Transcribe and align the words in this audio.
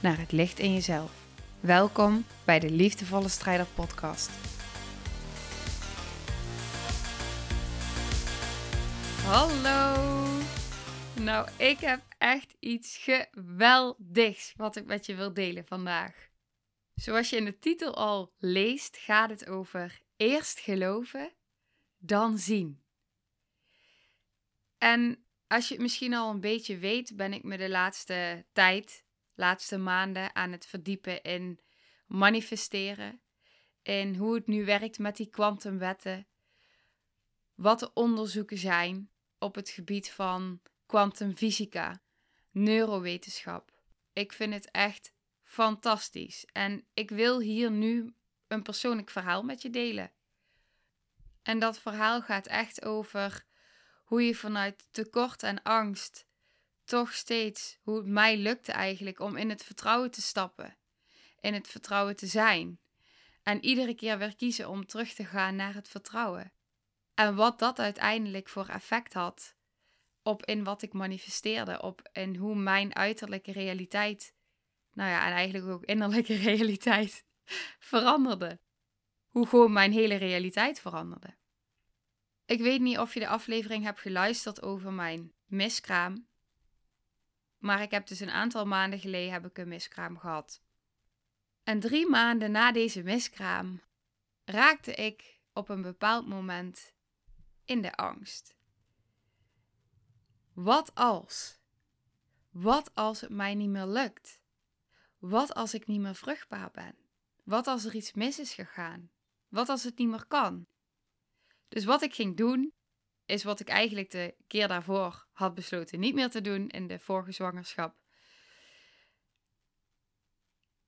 naar 0.00 0.18
het 0.18 0.32
licht 0.32 0.58
in 0.58 0.72
jezelf. 0.72 1.12
Welkom 1.60 2.24
bij 2.44 2.58
de 2.58 2.70
Liefdevolle 2.70 3.28
Strijder 3.28 3.66
Podcast. 3.74 4.30
Hallo! 9.24 10.16
Nou, 11.20 11.48
ik 11.56 11.78
heb 11.78 12.00
echt 12.18 12.54
iets 12.60 12.96
geweldigs 12.96 14.52
wat 14.56 14.76
ik 14.76 14.84
met 14.86 15.06
je 15.06 15.14
wil 15.14 15.34
delen 15.34 15.66
vandaag. 15.66 16.28
Zoals 16.94 17.30
je 17.30 17.36
in 17.36 17.44
de 17.44 17.58
titel 17.58 17.94
al 17.94 18.34
leest, 18.38 18.96
gaat 18.96 19.30
het 19.30 19.48
over 19.48 20.00
eerst 20.16 20.58
geloven, 20.58 21.32
dan 21.98 22.38
zien. 22.38 22.82
En 24.78 25.24
als 25.46 25.68
je 25.68 25.74
het 25.74 25.82
misschien 25.82 26.14
al 26.14 26.30
een 26.30 26.40
beetje 26.40 26.78
weet, 26.78 27.16
ben 27.16 27.32
ik 27.32 27.42
me 27.42 27.56
de 27.56 27.68
laatste 27.68 28.46
tijd, 28.52 29.04
laatste 29.38 29.78
maanden 29.78 30.34
aan 30.34 30.52
het 30.52 30.66
verdiepen 30.66 31.22
in 31.22 31.60
manifesteren. 32.06 33.20
In 33.82 34.14
hoe 34.14 34.34
het 34.34 34.46
nu 34.46 34.64
werkt 34.64 34.98
met 34.98 35.16
die 35.16 35.30
kwantumwetten. 35.30 36.26
Wat 37.54 37.78
de 37.78 37.92
onderzoeken 37.92 38.58
zijn 38.58 39.10
op 39.38 39.54
het 39.54 39.68
gebied 39.68 40.10
van 40.10 40.60
kwantumfysica, 40.86 42.02
neurowetenschap. 42.50 43.72
Ik 44.12 44.32
vind 44.32 44.54
het 44.54 44.70
echt 44.70 45.12
fantastisch. 45.42 46.46
En 46.52 46.86
ik 46.94 47.10
wil 47.10 47.40
hier 47.40 47.70
nu 47.70 48.14
een 48.46 48.62
persoonlijk 48.62 49.10
verhaal 49.10 49.42
met 49.42 49.62
je 49.62 49.70
delen. 49.70 50.12
En 51.42 51.58
dat 51.58 51.78
verhaal 51.78 52.22
gaat 52.22 52.46
echt 52.46 52.84
over 52.84 53.44
hoe 54.04 54.22
je 54.22 54.34
vanuit 54.34 54.88
tekort 54.90 55.42
en 55.42 55.62
angst 55.62 56.27
toch 56.88 57.12
steeds, 57.12 57.78
hoe 57.82 57.96
het 57.96 58.06
mij 58.06 58.36
lukte 58.36 58.72
eigenlijk 58.72 59.20
om 59.20 59.36
in 59.36 59.48
het 59.48 59.64
vertrouwen 59.64 60.10
te 60.10 60.22
stappen, 60.22 60.76
in 61.40 61.54
het 61.54 61.68
vertrouwen 61.68 62.16
te 62.16 62.26
zijn. 62.26 62.80
En 63.42 63.64
iedere 63.64 63.94
keer 63.94 64.18
weer 64.18 64.36
kiezen 64.36 64.68
om 64.68 64.86
terug 64.86 65.12
te 65.12 65.24
gaan 65.24 65.56
naar 65.56 65.74
het 65.74 65.88
vertrouwen. 65.88 66.52
En 67.14 67.34
wat 67.34 67.58
dat 67.58 67.78
uiteindelijk 67.78 68.48
voor 68.48 68.66
effect 68.66 69.12
had 69.12 69.56
op 70.22 70.44
in 70.44 70.64
wat 70.64 70.82
ik 70.82 70.92
manifesteerde, 70.92 71.82
op 71.82 72.08
in 72.12 72.36
hoe 72.36 72.54
mijn 72.54 72.94
uiterlijke 72.94 73.52
realiteit, 73.52 74.34
nou 74.92 75.10
ja, 75.10 75.26
en 75.26 75.32
eigenlijk 75.32 75.72
ook 75.72 75.84
innerlijke 75.84 76.34
realiteit 76.50 77.24
veranderde. 77.78 78.60
Hoe 79.28 79.46
gewoon 79.46 79.72
mijn 79.72 79.92
hele 79.92 80.14
realiteit 80.14 80.80
veranderde. 80.80 81.36
Ik 82.44 82.60
weet 82.60 82.80
niet 82.80 82.98
of 82.98 83.14
je 83.14 83.20
de 83.20 83.28
aflevering 83.28 83.84
hebt 83.84 84.00
geluisterd 84.00 84.62
over 84.62 84.92
mijn 84.92 85.32
miskraam. 85.44 86.28
Maar 87.58 87.82
ik 87.82 87.90
heb 87.90 88.06
dus 88.06 88.20
een 88.20 88.30
aantal 88.30 88.66
maanden 88.66 88.98
geleden 88.98 89.32
heb 89.32 89.46
ik 89.46 89.58
een 89.58 89.68
miskraam 89.68 90.18
gehad. 90.18 90.62
En 91.62 91.80
drie 91.80 92.08
maanden 92.08 92.50
na 92.50 92.72
deze 92.72 93.02
miskraam 93.02 93.82
raakte 94.44 94.94
ik 94.94 95.40
op 95.52 95.68
een 95.68 95.82
bepaald 95.82 96.26
moment 96.26 96.94
in 97.64 97.82
de 97.82 97.94
angst. 97.94 98.56
Wat 100.52 100.94
als? 100.94 101.58
Wat 102.50 102.94
als 102.94 103.20
het 103.20 103.30
mij 103.30 103.54
niet 103.54 103.68
meer 103.68 103.86
lukt? 103.86 104.40
Wat 105.18 105.54
als 105.54 105.74
ik 105.74 105.86
niet 105.86 106.00
meer 106.00 106.14
vruchtbaar 106.14 106.70
ben? 106.70 106.94
Wat 107.44 107.66
als 107.66 107.84
er 107.84 107.94
iets 107.94 108.12
mis 108.12 108.38
is 108.38 108.54
gegaan? 108.54 109.10
Wat 109.48 109.68
als 109.68 109.84
het 109.84 109.98
niet 109.98 110.08
meer 110.08 110.26
kan? 110.26 110.66
Dus 111.68 111.84
wat 111.84 112.02
ik 112.02 112.14
ging 112.14 112.36
doen, 112.36 112.72
is 113.28 113.44
wat 113.44 113.60
ik 113.60 113.68
eigenlijk 113.68 114.10
de 114.10 114.34
keer 114.46 114.68
daarvoor 114.68 115.26
had 115.32 115.54
besloten 115.54 116.00
niet 116.00 116.14
meer 116.14 116.30
te 116.30 116.40
doen 116.40 116.68
in 116.68 116.86
de 116.86 116.98
vorige 116.98 117.32
zwangerschap. 117.32 117.96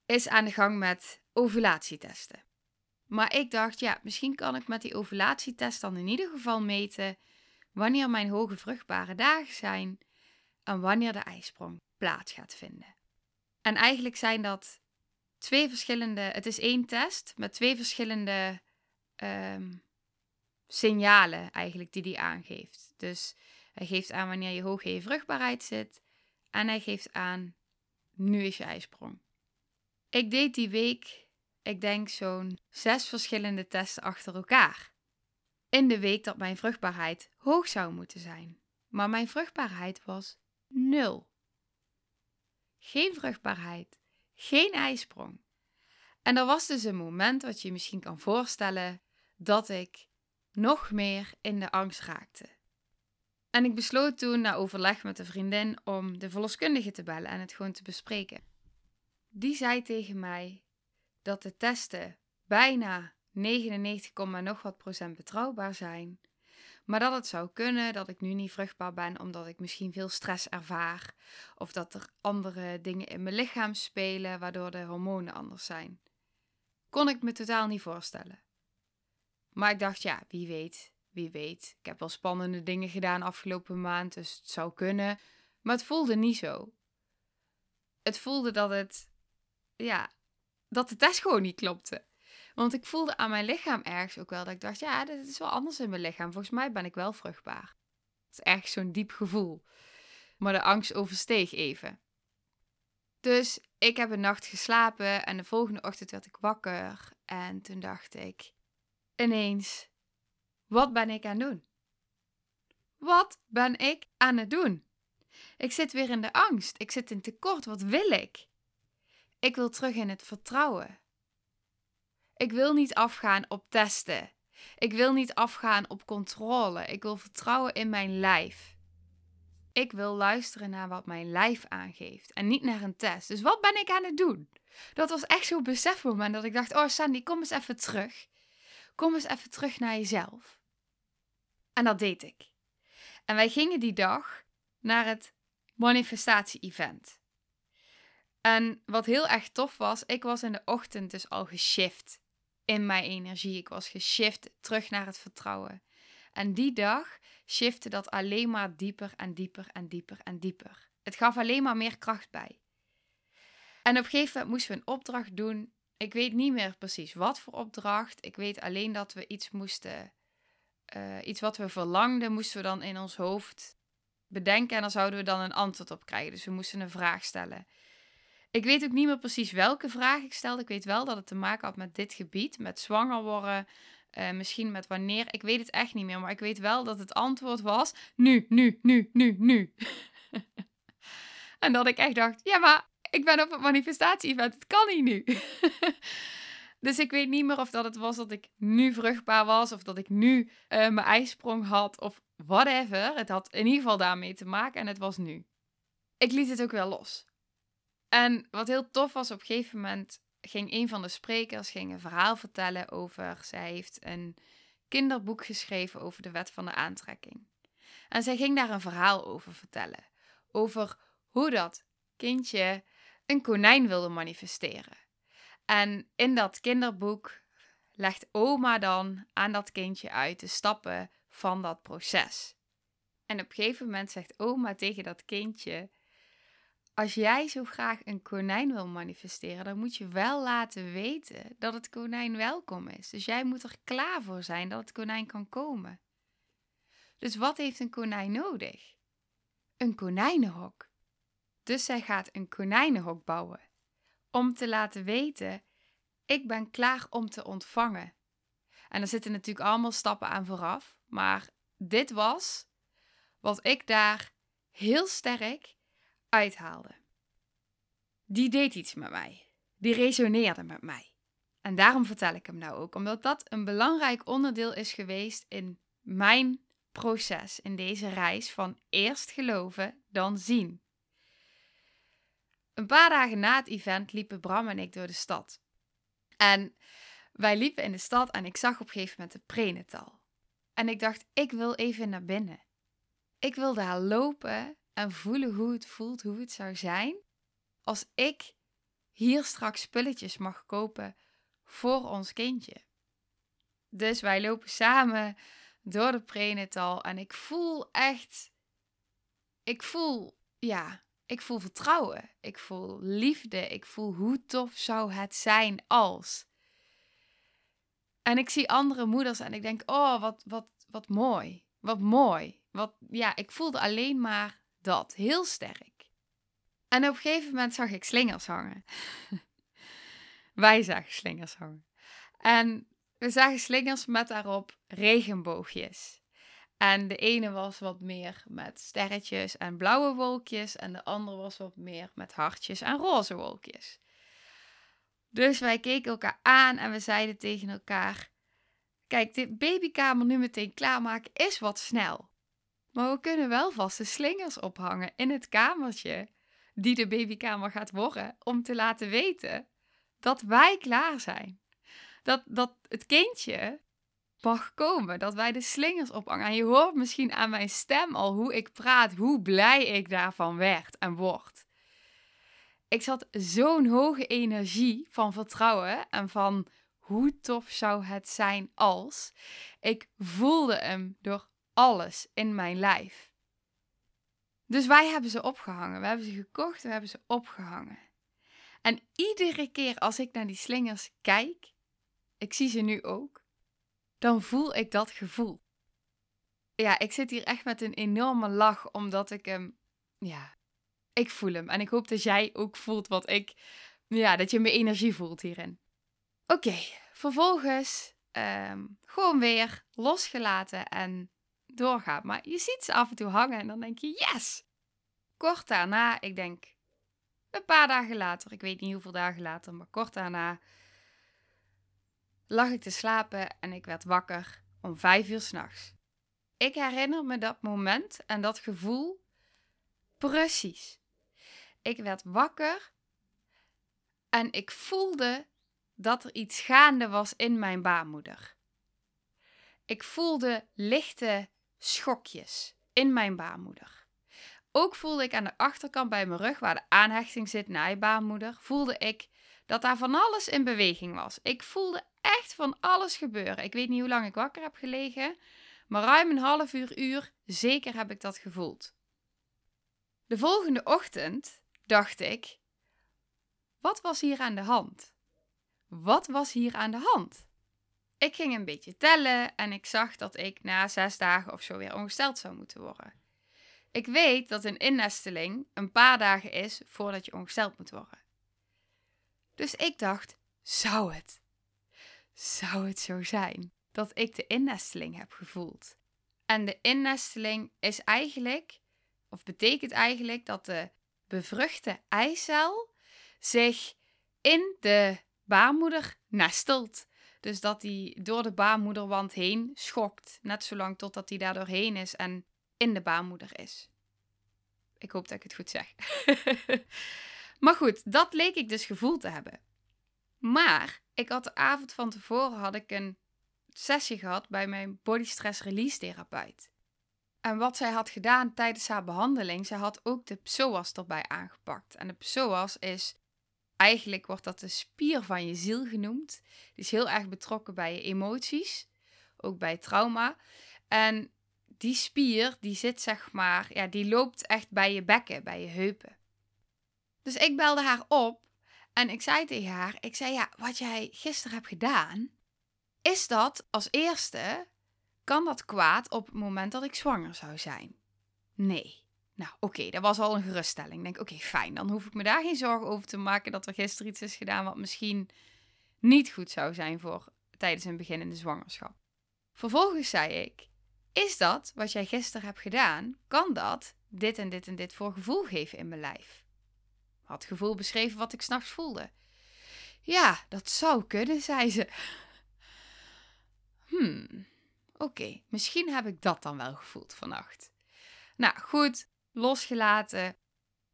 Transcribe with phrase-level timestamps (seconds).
[0.06, 2.44] Is aan de gang met ovulatietesten.
[3.06, 7.16] Maar ik dacht, ja, misschien kan ik met die ovulatietest dan in ieder geval meten
[7.72, 9.98] wanneer mijn hoge vruchtbare dagen zijn
[10.62, 12.94] en wanneer de ijsprong plaats gaat vinden.
[13.62, 14.80] En eigenlijk zijn dat
[15.38, 18.60] twee verschillende, het is één test met twee verschillende
[19.16, 19.82] um,
[20.72, 22.94] signalen eigenlijk die hij aangeeft.
[22.97, 23.34] Dus
[23.75, 26.03] hij geeft aan wanneer je hoog in je vruchtbaarheid zit
[26.50, 27.54] en hij geeft aan
[28.12, 29.19] nu is je ijsprong.
[30.08, 31.26] Ik deed die week,
[31.62, 34.92] ik denk zo'n zes verschillende testen achter elkaar.
[35.69, 38.60] In de week dat mijn vruchtbaarheid hoog zou moeten zijn.
[38.88, 41.28] Maar mijn vruchtbaarheid was nul.
[42.78, 43.98] Geen vruchtbaarheid,
[44.34, 45.41] geen ijsprong.
[46.22, 49.00] En er was dus een moment wat je je misschien kan voorstellen
[49.37, 50.08] dat ik
[50.60, 52.48] nog meer in de angst raakte.
[53.50, 57.41] En ik besloot toen, na overleg met een vriendin, om de verloskundige te bellen en
[57.41, 58.43] het gewoon te bespreken.
[59.28, 60.62] Die zei tegen mij
[61.22, 66.20] dat de testen bijna 99, nog wat procent betrouwbaar zijn.
[66.84, 70.09] Maar dat het zou kunnen dat ik nu niet vruchtbaar ben omdat ik misschien veel
[70.09, 71.15] stress ervaar.
[71.54, 76.00] Of dat er andere dingen in mijn lichaam spelen waardoor de hormonen anders zijn.
[76.88, 78.38] Kon ik me totaal niet voorstellen.
[79.53, 81.77] Maar ik dacht, ja, wie weet, wie weet.
[81.78, 85.19] Ik heb wel spannende dingen gedaan afgelopen maand, dus het zou kunnen.
[85.61, 86.72] Maar het voelde niet zo.
[88.03, 89.09] Het voelde dat het,
[89.77, 90.11] ja,
[90.69, 92.05] dat de test gewoon niet klopte.
[92.55, 95.38] Want ik voelde aan mijn lichaam ergens ook wel dat ik dacht, ja, dit is
[95.38, 96.32] wel anders in mijn lichaam.
[96.32, 97.77] Volgens mij ben ik wel vruchtbaar.
[98.27, 99.65] Het is ergens zo'n diep gevoel.
[100.37, 102.00] Maar de angst oversteeg even.
[103.20, 107.12] Dus ik heb een nacht geslapen en de volgende ochtend werd ik wakker.
[107.25, 108.53] En toen dacht ik,
[109.20, 109.88] ineens:
[110.67, 111.64] wat ben ik aan het doen?
[112.99, 114.84] Wat ben ik aan het doen?
[115.56, 116.75] Ik zit weer in de angst.
[116.78, 117.64] Ik zit in tekort.
[117.64, 118.46] Wat wil ik?
[119.38, 120.99] Ik wil terug in het vertrouwen.
[122.37, 124.31] Ik wil niet afgaan op testen.
[124.78, 126.84] Ik wil niet afgaan op controle.
[126.84, 128.76] Ik wil vertrouwen in mijn lijf.
[129.72, 133.28] Ik wil luisteren naar wat mijn lijf aangeeft en niet naar een test.
[133.28, 134.49] Dus wat ben ik aan het doen?
[134.94, 138.28] Dat was echt zo'n besefmoment dat ik dacht: Oh, Sandy, kom eens even terug.
[139.00, 140.58] Kom eens even terug naar jezelf.
[141.73, 142.50] En dat deed ik.
[143.25, 144.44] En wij gingen die dag
[144.81, 145.35] naar het
[145.75, 147.20] manifestatie-event.
[148.41, 152.20] En wat heel erg tof was, ik was in de ochtend dus al geshift
[152.64, 153.56] in mijn energie.
[153.56, 155.82] Ik was geshift terug naar het vertrouwen.
[156.32, 160.88] En die dag shifte dat alleen maar dieper en dieper en dieper en dieper.
[161.03, 162.61] Het gaf alleen maar meer kracht bij.
[163.82, 165.73] En op een gegeven moment moesten we een opdracht doen.
[166.02, 168.26] Ik weet niet meer precies wat voor opdracht.
[168.26, 170.12] Ik weet alleen dat we iets moesten,
[170.97, 173.76] uh, iets wat we verlangden, moesten we dan in ons hoofd
[174.26, 176.31] bedenken en dan zouden we dan een antwoord op krijgen.
[176.31, 177.67] Dus we moesten een vraag stellen.
[178.50, 180.62] Ik weet ook niet meer precies welke vraag ik stelde.
[180.62, 183.67] Ik weet wel dat het te maken had met dit gebied, met zwanger worden,
[184.19, 185.26] uh, misschien met wanneer.
[185.31, 188.46] Ik weet het echt niet meer, maar ik weet wel dat het antwoord was nu,
[188.49, 189.75] nu, nu, nu, nu.
[191.58, 195.04] en dat ik echt dacht, ja, maar ik ben op het manifestatie-event, het kan niet
[195.04, 195.24] nu.
[196.86, 199.82] dus ik weet niet meer of dat het was dat ik nu vruchtbaar was, of
[199.82, 203.14] dat ik nu uh, mijn ijsprong had, of whatever.
[203.14, 205.44] Het had in ieder geval daarmee te maken en het was nu.
[206.16, 207.26] Ik liet het ook wel los.
[208.08, 211.92] En wat heel tof was, op een gegeven moment ging een van de sprekers ging
[211.92, 213.38] een verhaal vertellen over.
[213.42, 214.36] Zij heeft een
[214.88, 217.46] kinderboek geschreven over de wet van de aantrekking.
[218.08, 220.04] En zij ging daar een verhaal over vertellen.
[220.50, 220.96] Over
[221.28, 221.84] hoe dat
[222.16, 222.84] kindje
[223.31, 224.97] een konijn wilde manifesteren.
[225.65, 227.41] En in dat kinderboek
[227.93, 232.55] legt oma dan aan dat kindje uit de stappen van dat proces.
[233.27, 235.91] En op een gegeven moment zegt oma tegen dat kindje:
[236.94, 241.75] Als jij zo graag een konijn wil manifesteren, dan moet je wel laten weten dat
[241.75, 243.11] het konijn welkom is.
[243.11, 246.00] Dus jij moet er klaar voor zijn dat het konijn kan komen.
[247.19, 248.94] Dus wat heeft een konijn nodig?
[249.77, 250.89] Een konijnenhok.
[251.62, 253.60] Dus zij gaat een konijnenhok bouwen.
[254.30, 255.62] Om te laten weten:
[256.24, 258.14] ik ben klaar om te ontvangen.
[258.88, 260.96] En er zitten natuurlijk allemaal stappen aan vooraf.
[261.06, 262.66] Maar dit was
[263.40, 264.32] wat ik daar
[264.70, 265.74] heel sterk
[266.28, 266.98] uithaalde.
[268.24, 269.46] Die deed iets met mij.
[269.76, 271.12] Die resoneerde met mij.
[271.60, 275.78] En daarom vertel ik hem nou ook, omdat dat een belangrijk onderdeel is geweest in
[276.00, 276.60] mijn
[276.92, 280.82] proces, in deze reis van eerst geloven, dan zien.
[282.75, 285.61] Een paar dagen na het event liepen Bram en ik door de stad.
[286.37, 286.76] En
[287.32, 290.20] wij liepen in de stad en ik zag op een gegeven moment de prenatal.
[290.75, 292.64] En ik dacht, ik wil even naar binnen.
[293.38, 297.17] Ik wil daar lopen en voelen hoe het voelt, hoe het zou zijn
[297.82, 298.55] als ik
[299.11, 301.17] hier straks spulletjes mag kopen
[301.64, 302.84] voor ons kindje.
[303.88, 305.37] Dus wij lopen samen
[305.82, 308.52] door de prenatal en ik voel echt,
[309.62, 312.31] ik voel, ja, ik voel vertrouwen.
[312.41, 313.67] Ik voel liefde.
[313.67, 316.47] Ik voel hoe tof zou het zijn als.
[318.23, 321.65] En ik zie andere moeders en ik denk, oh, wat, wat, wat mooi.
[321.81, 322.61] Wat mooi.
[322.71, 325.15] Wat, ja, ik voelde alleen maar dat.
[325.15, 326.11] Heel sterk.
[326.88, 328.85] En op een gegeven moment zag ik slingers hangen.
[330.55, 331.87] Wij zagen slingers hangen.
[332.38, 332.87] En
[333.19, 336.19] we zagen slingers met daarop regenboogjes.
[336.81, 340.77] En de ene was wat meer met sterretjes en blauwe wolkjes.
[340.77, 344.00] En de andere was wat meer met hartjes en roze wolkjes.
[345.29, 348.31] Dus wij keken elkaar aan en we zeiden tegen elkaar:
[349.06, 352.31] Kijk, dit babykamer nu meteen klaarmaken is wat snel.
[352.91, 356.29] Maar we kunnen wel vast de slingers ophangen in het kamertje
[356.75, 359.69] die de babykamer gaat worden, om te laten weten
[360.20, 361.60] dat wij klaar zijn.
[362.22, 363.81] Dat, dat het kindje
[364.43, 365.19] mag komen.
[365.19, 366.47] Dat wij de slingers ophangen.
[366.47, 370.56] En je hoort misschien aan mijn stem al hoe ik praat, hoe blij ik daarvan
[370.56, 371.65] werd en word.
[372.89, 376.67] Ik zat zo'n hoge energie van vertrouwen en van
[376.99, 379.32] hoe tof zou het zijn als.
[379.81, 383.31] Ik voelde hem door alles in mijn lijf.
[384.67, 386.01] Dus wij hebben ze opgehangen.
[386.01, 387.99] We hebben ze gekocht, we hebben ze opgehangen.
[388.82, 391.73] En iedere keer als ik naar die slingers kijk,
[392.39, 393.40] ik zie ze nu ook,
[394.20, 395.62] dan voel ik dat gevoel.
[396.74, 399.79] Ja, ik zit hier echt met een enorme lach, omdat ik hem,
[400.19, 400.56] ja,
[401.12, 401.69] ik voel hem.
[401.69, 403.55] En ik hoop dat jij ook voelt wat ik,
[404.06, 405.81] ja, dat je mijn energie voelt hierin.
[406.46, 406.74] Oké,
[407.12, 411.31] vervolgens ehm, gewoon weer losgelaten en
[411.67, 412.20] doorgaan.
[412.24, 414.65] Maar je ziet ze af en toe hangen en dan denk je, yes!
[415.36, 416.65] Kort daarna, ik denk
[417.50, 420.60] een paar dagen later, ik weet niet hoeveel dagen later, maar kort daarna
[422.50, 425.94] lag ik te slapen en ik werd wakker om vijf uur s'nachts.
[426.56, 429.24] Ik herinner me dat moment en dat gevoel
[430.19, 431.00] precies.
[431.82, 432.90] Ik werd wakker
[434.28, 435.46] en ik voelde
[435.94, 438.56] dat er iets gaande was in mijn baarmoeder.
[439.84, 444.06] Ik voelde lichte schokjes in mijn baarmoeder.
[444.72, 447.96] Ook voelde ik aan de achterkant bij mijn rug, waar de aanhechting zit naar je
[447.96, 449.28] baarmoeder, voelde ik
[449.66, 451.38] dat daar van alles in beweging was.
[451.42, 453.65] Ik voelde echt van alles gebeuren.
[453.65, 455.36] Ik weet niet hoe lang ik wakker heb gelegen,
[455.86, 458.94] maar ruim een half uur, uur, zeker heb ik dat gevoeld.
[460.27, 462.58] De volgende ochtend dacht ik:
[463.81, 465.12] wat was hier aan de hand?
[465.86, 467.46] Wat was hier aan de hand?
[468.19, 471.77] Ik ging een beetje tellen en ik zag dat ik na zes dagen of zo
[471.77, 473.12] weer ongesteld zou moeten worden.
[473.91, 478.19] Ik weet dat een innesteling een paar dagen is voordat je ongesteld moet worden.
[479.55, 481.41] Dus ik dacht: zou het?
[482.41, 485.97] Zou het zo zijn dat ik de innesteling heb gevoeld?
[486.47, 488.81] En de innesteling is eigenlijk,
[489.29, 490.91] of betekent eigenlijk dat de
[491.27, 492.91] bevruchte eicel
[493.39, 493.94] zich
[494.41, 497.06] in de baarmoeder nestelt.
[497.41, 502.15] Dus dat die door de baarmoederwand heen schokt, net zolang totdat die daar doorheen is
[502.17, 502.44] en
[502.77, 503.91] in de baarmoeder is.
[504.99, 505.94] Ik hoop dat ik het goed zeg.
[507.65, 509.61] maar goed, dat leek ik dus gevoeld te hebben.
[510.39, 513.18] Maar ik had de avond van tevoren had ik een
[513.68, 516.70] sessie gehad bij mijn body stress release therapeut.
[517.40, 521.94] En wat zij had gedaan tijdens haar behandeling, zij had ook de psoas erbij aangepakt.
[521.94, 523.14] En de psoas is,
[523.77, 526.40] eigenlijk wordt dat de spier van je ziel genoemd.
[526.74, 528.88] Die is heel erg betrokken bij je emoties,
[529.37, 530.37] ook bij trauma.
[530.88, 531.33] En
[531.66, 535.68] die spier, die zit zeg maar, ja, die loopt echt bij je bekken, bij je
[535.68, 536.16] heupen.
[537.22, 538.42] Dus ik belde haar op
[538.92, 542.31] en ik zei tegen haar, ik zei ja, wat jij gisteren hebt gedaan,
[543.03, 544.66] is dat als eerste,
[545.25, 547.97] kan dat kwaad op het moment dat ik zwanger zou zijn?
[548.55, 549.03] Nee.
[549.35, 550.94] Nou, oké, dat was al een geruststelling.
[550.94, 553.66] Ik denk, oké, fijn, dan hoef ik me daar geen zorgen over te maken dat
[553.66, 555.29] er gisteren iets is gedaan wat misschien
[555.99, 558.94] niet goed zou zijn voor tijdens een beginnende zwangerschap.
[559.53, 560.68] Vervolgens zei ik,
[561.12, 565.12] is dat wat jij gisteren hebt gedaan, kan dat dit en dit en dit voor
[565.12, 566.44] gevoel geven in mijn lijf?
[567.31, 569.11] Had gevoel beschreven wat ik s'nachts voelde.
[570.03, 571.88] Ja, dat zou kunnen, zei ze.
[573.87, 574.46] Hmm,
[574.96, 577.70] oké, misschien heb ik dat dan wel gevoeld vannacht.
[578.37, 580.37] Nou, goed, losgelaten.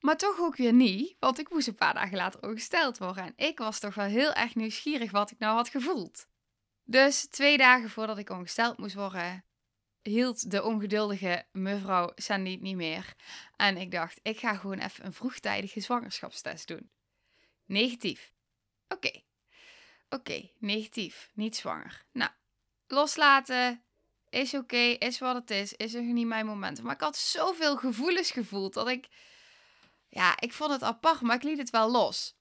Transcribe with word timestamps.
Maar 0.01 0.17
toch 0.17 0.39
ook 0.39 0.57
weer 0.57 0.73
niet, 0.73 1.17
want 1.21 1.39
ik 1.39 1.51
moest 1.51 1.67
een 1.67 1.75
paar 1.75 1.95
dagen 1.95 2.17
later 2.17 2.43
ongesteld 2.43 2.99
worden. 2.99 3.25
En 3.25 3.33
ik 3.37 3.59
was 3.59 3.79
toch 3.79 3.95
wel 3.95 4.07
heel 4.07 4.33
erg 4.33 4.55
nieuwsgierig 4.55 5.11
wat 5.11 5.31
ik 5.31 5.39
nou 5.39 5.57
had 5.57 5.69
gevoeld. 5.69 6.27
Dus 6.85 7.27
twee 7.27 7.57
dagen 7.57 7.91
voordat 7.91 8.19
ik 8.19 8.31
ongesteld 8.31 8.79
moest 8.79 8.95
worden, 8.95 9.45
hield 10.07 10.51
de 10.51 10.63
ongeduldige 10.63 11.47
mevrouw 11.53 12.13
Sandy 12.15 12.59
niet 12.61 12.77
meer. 12.77 13.15
En 13.57 13.77
ik 13.77 13.91
dacht, 13.91 14.21
ik 14.23 14.39
ga 14.39 14.55
gewoon 14.55 14.79
even 14.79 15.05
een 15.05 15.13
vroegtijdige 15.13 15.81
zwangerschapstest 15.81 16.69
doen. 16.69 16.91
Negatief. 17.65 18.33
Oké. 18.89 19.23
Oké, 20.09 20.51
negatief. 20.59 21.31
Niet 21.35 21.57
zwanger. 21.57 22.05
Nou, 22.13 22.31
loslaten. 22.87 23.85
Is 24.29 24.55
oké, 24.55 24.77
is 24.77 25.19
wat 25.19 25.35
het 25.35 25.51
is. 25.51 25.73
Is 25.73 25.95
er 25.95 26.03
niet 26.03 26.27
mijn 26.27 26.47
moment. 26.47 26.83
Maar 26.83 26.95
ik 26.95 27.01
had 27.01 27.17
zoveel 27.17 27.77
gevoelens 27.77 28.31
gevoeld 28.31 28.75
dat 28.75 28.89
ik... 28.89 29.09
Ja, 30.09 30.41
ik 30.41 30.53
vond 30.53 30.73
het 30.73 30.83
apart, 30.83 31.21
maar 31.21 31.37
ik 31.37 31.43
liet 31.43 31.59
het 31.59 31.71
wel 31.71 31.91
los. 31.91 32.37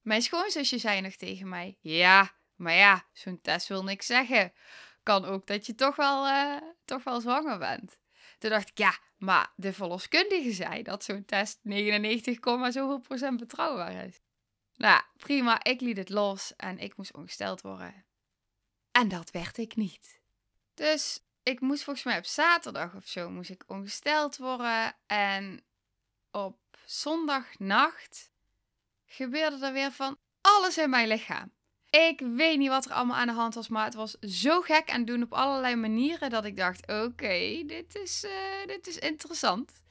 Mijn 0.00 0.22
schoonzusje 0.22 0.78
zei 0.78 1.00
nog 1.00 1.14
tegen 1.14 1.48
mij... 1.48 1.78
Ja, 1.80 2.36
maar 2.54 2.74
ja, 2.74 3.06
zo'n 3.12 3.40
test 3.40 3.68
wil 3.68 3.84
niks 3.84 4.06
zeggen 4.06 4.52
kan 5.08 5.24
ook 5.24 5.46
dat 5.46 5.66
je 5.66 5.74
toch 5.74 5.96
wel, 5.96 6.26
uh, 6.26 6.56
toch 6.84 7.04
wel 7.04 7.20
zwanger 7.20 7.58
bent. 7.58 7.98
Toen 8.38 8.50
dacht 8.50 8.68
ik, 8.68 8.78
ja, 8.78 8.98
maar 9.16 9.52
de 9.56 9.72
verloskundige 9.72 10.52
zei 10.52 10.82
dat 10.82 11.04
zo'n 11.04 11.24
test 11.24 11.58
99, 11.62 12.38
zoveel 12.72 12.98
procent 12.98 13.38
betrouwbaar 13.40 14.04
is. 14.04 14.20
Nou, 14.74 15.02
prima, 15.16 15.64
ik 15.64 15.80
liet 15.80 15.96
het 15.96 16.08
los 16.08 16.56
en 16.56 16.78
ik 16.78 16.96
moest 16.96 17.14
ongesteld 17.14 17.60
worden. 17.60 18.04
En 18.90 19.08
dat 19.08 19.30
werd 19.30 19.58
ik 19.58 19.76
niet. 19.76 20.20
Dus 20.74 21.20
ik 21.42 21.60
moest 21.60 21.84
volgens 21.84 22.04
mij 22.04 22.18
op 22.18 22.24
zaterdag 22.24 22.94
of 22.94 23.06
zo 23.06 23.30
moest 23.30 23.50
ik 23.50 23.64
ongesteld 23.66 24.36
worden. 24.36 24.96
En 25.06 25.64
op 26.30 26.58
zondagnacht 26.84 28.30
gebeurde 29.06 29.66
er 29.66 29.72
weer 29.72 29.92
van 29.92 30.18
alles 30.40 30.78
in 30.78 30.90
mijn 30.90 31.08
lichaam. 31.08 31.52
Ik 31.90 32.20
weet 32.20 32.58
niet 32.58 32.68
wat 32.68 32.84
er 32.84 32.92
allemaal 32.92 33.16
aan 33.16 33.26
de 33.26 33.32
hand 33.32 33.54
was, 33.54 33.68
maar 33.68 33.84
het 33.84 33.94
was 33.94 34.18
zo 34.20 34.60
gek 34.60 34.88
en 34.88 35.04
doen 35.04 35.22
op 35.22 35.32
allerlei 35.32 35.74
manieren 35.74 36.30
dat 36.30 36.44
ik 36.44 36.56
dacht: 36.56 36.88
oké, 36.90 37.62
dit, 37.66 37.94
is, 37.94 38.24
uh, 38.24 38.66
dit 38.66 38.86
is 38.86 38.98
interessant. 38.98 39.82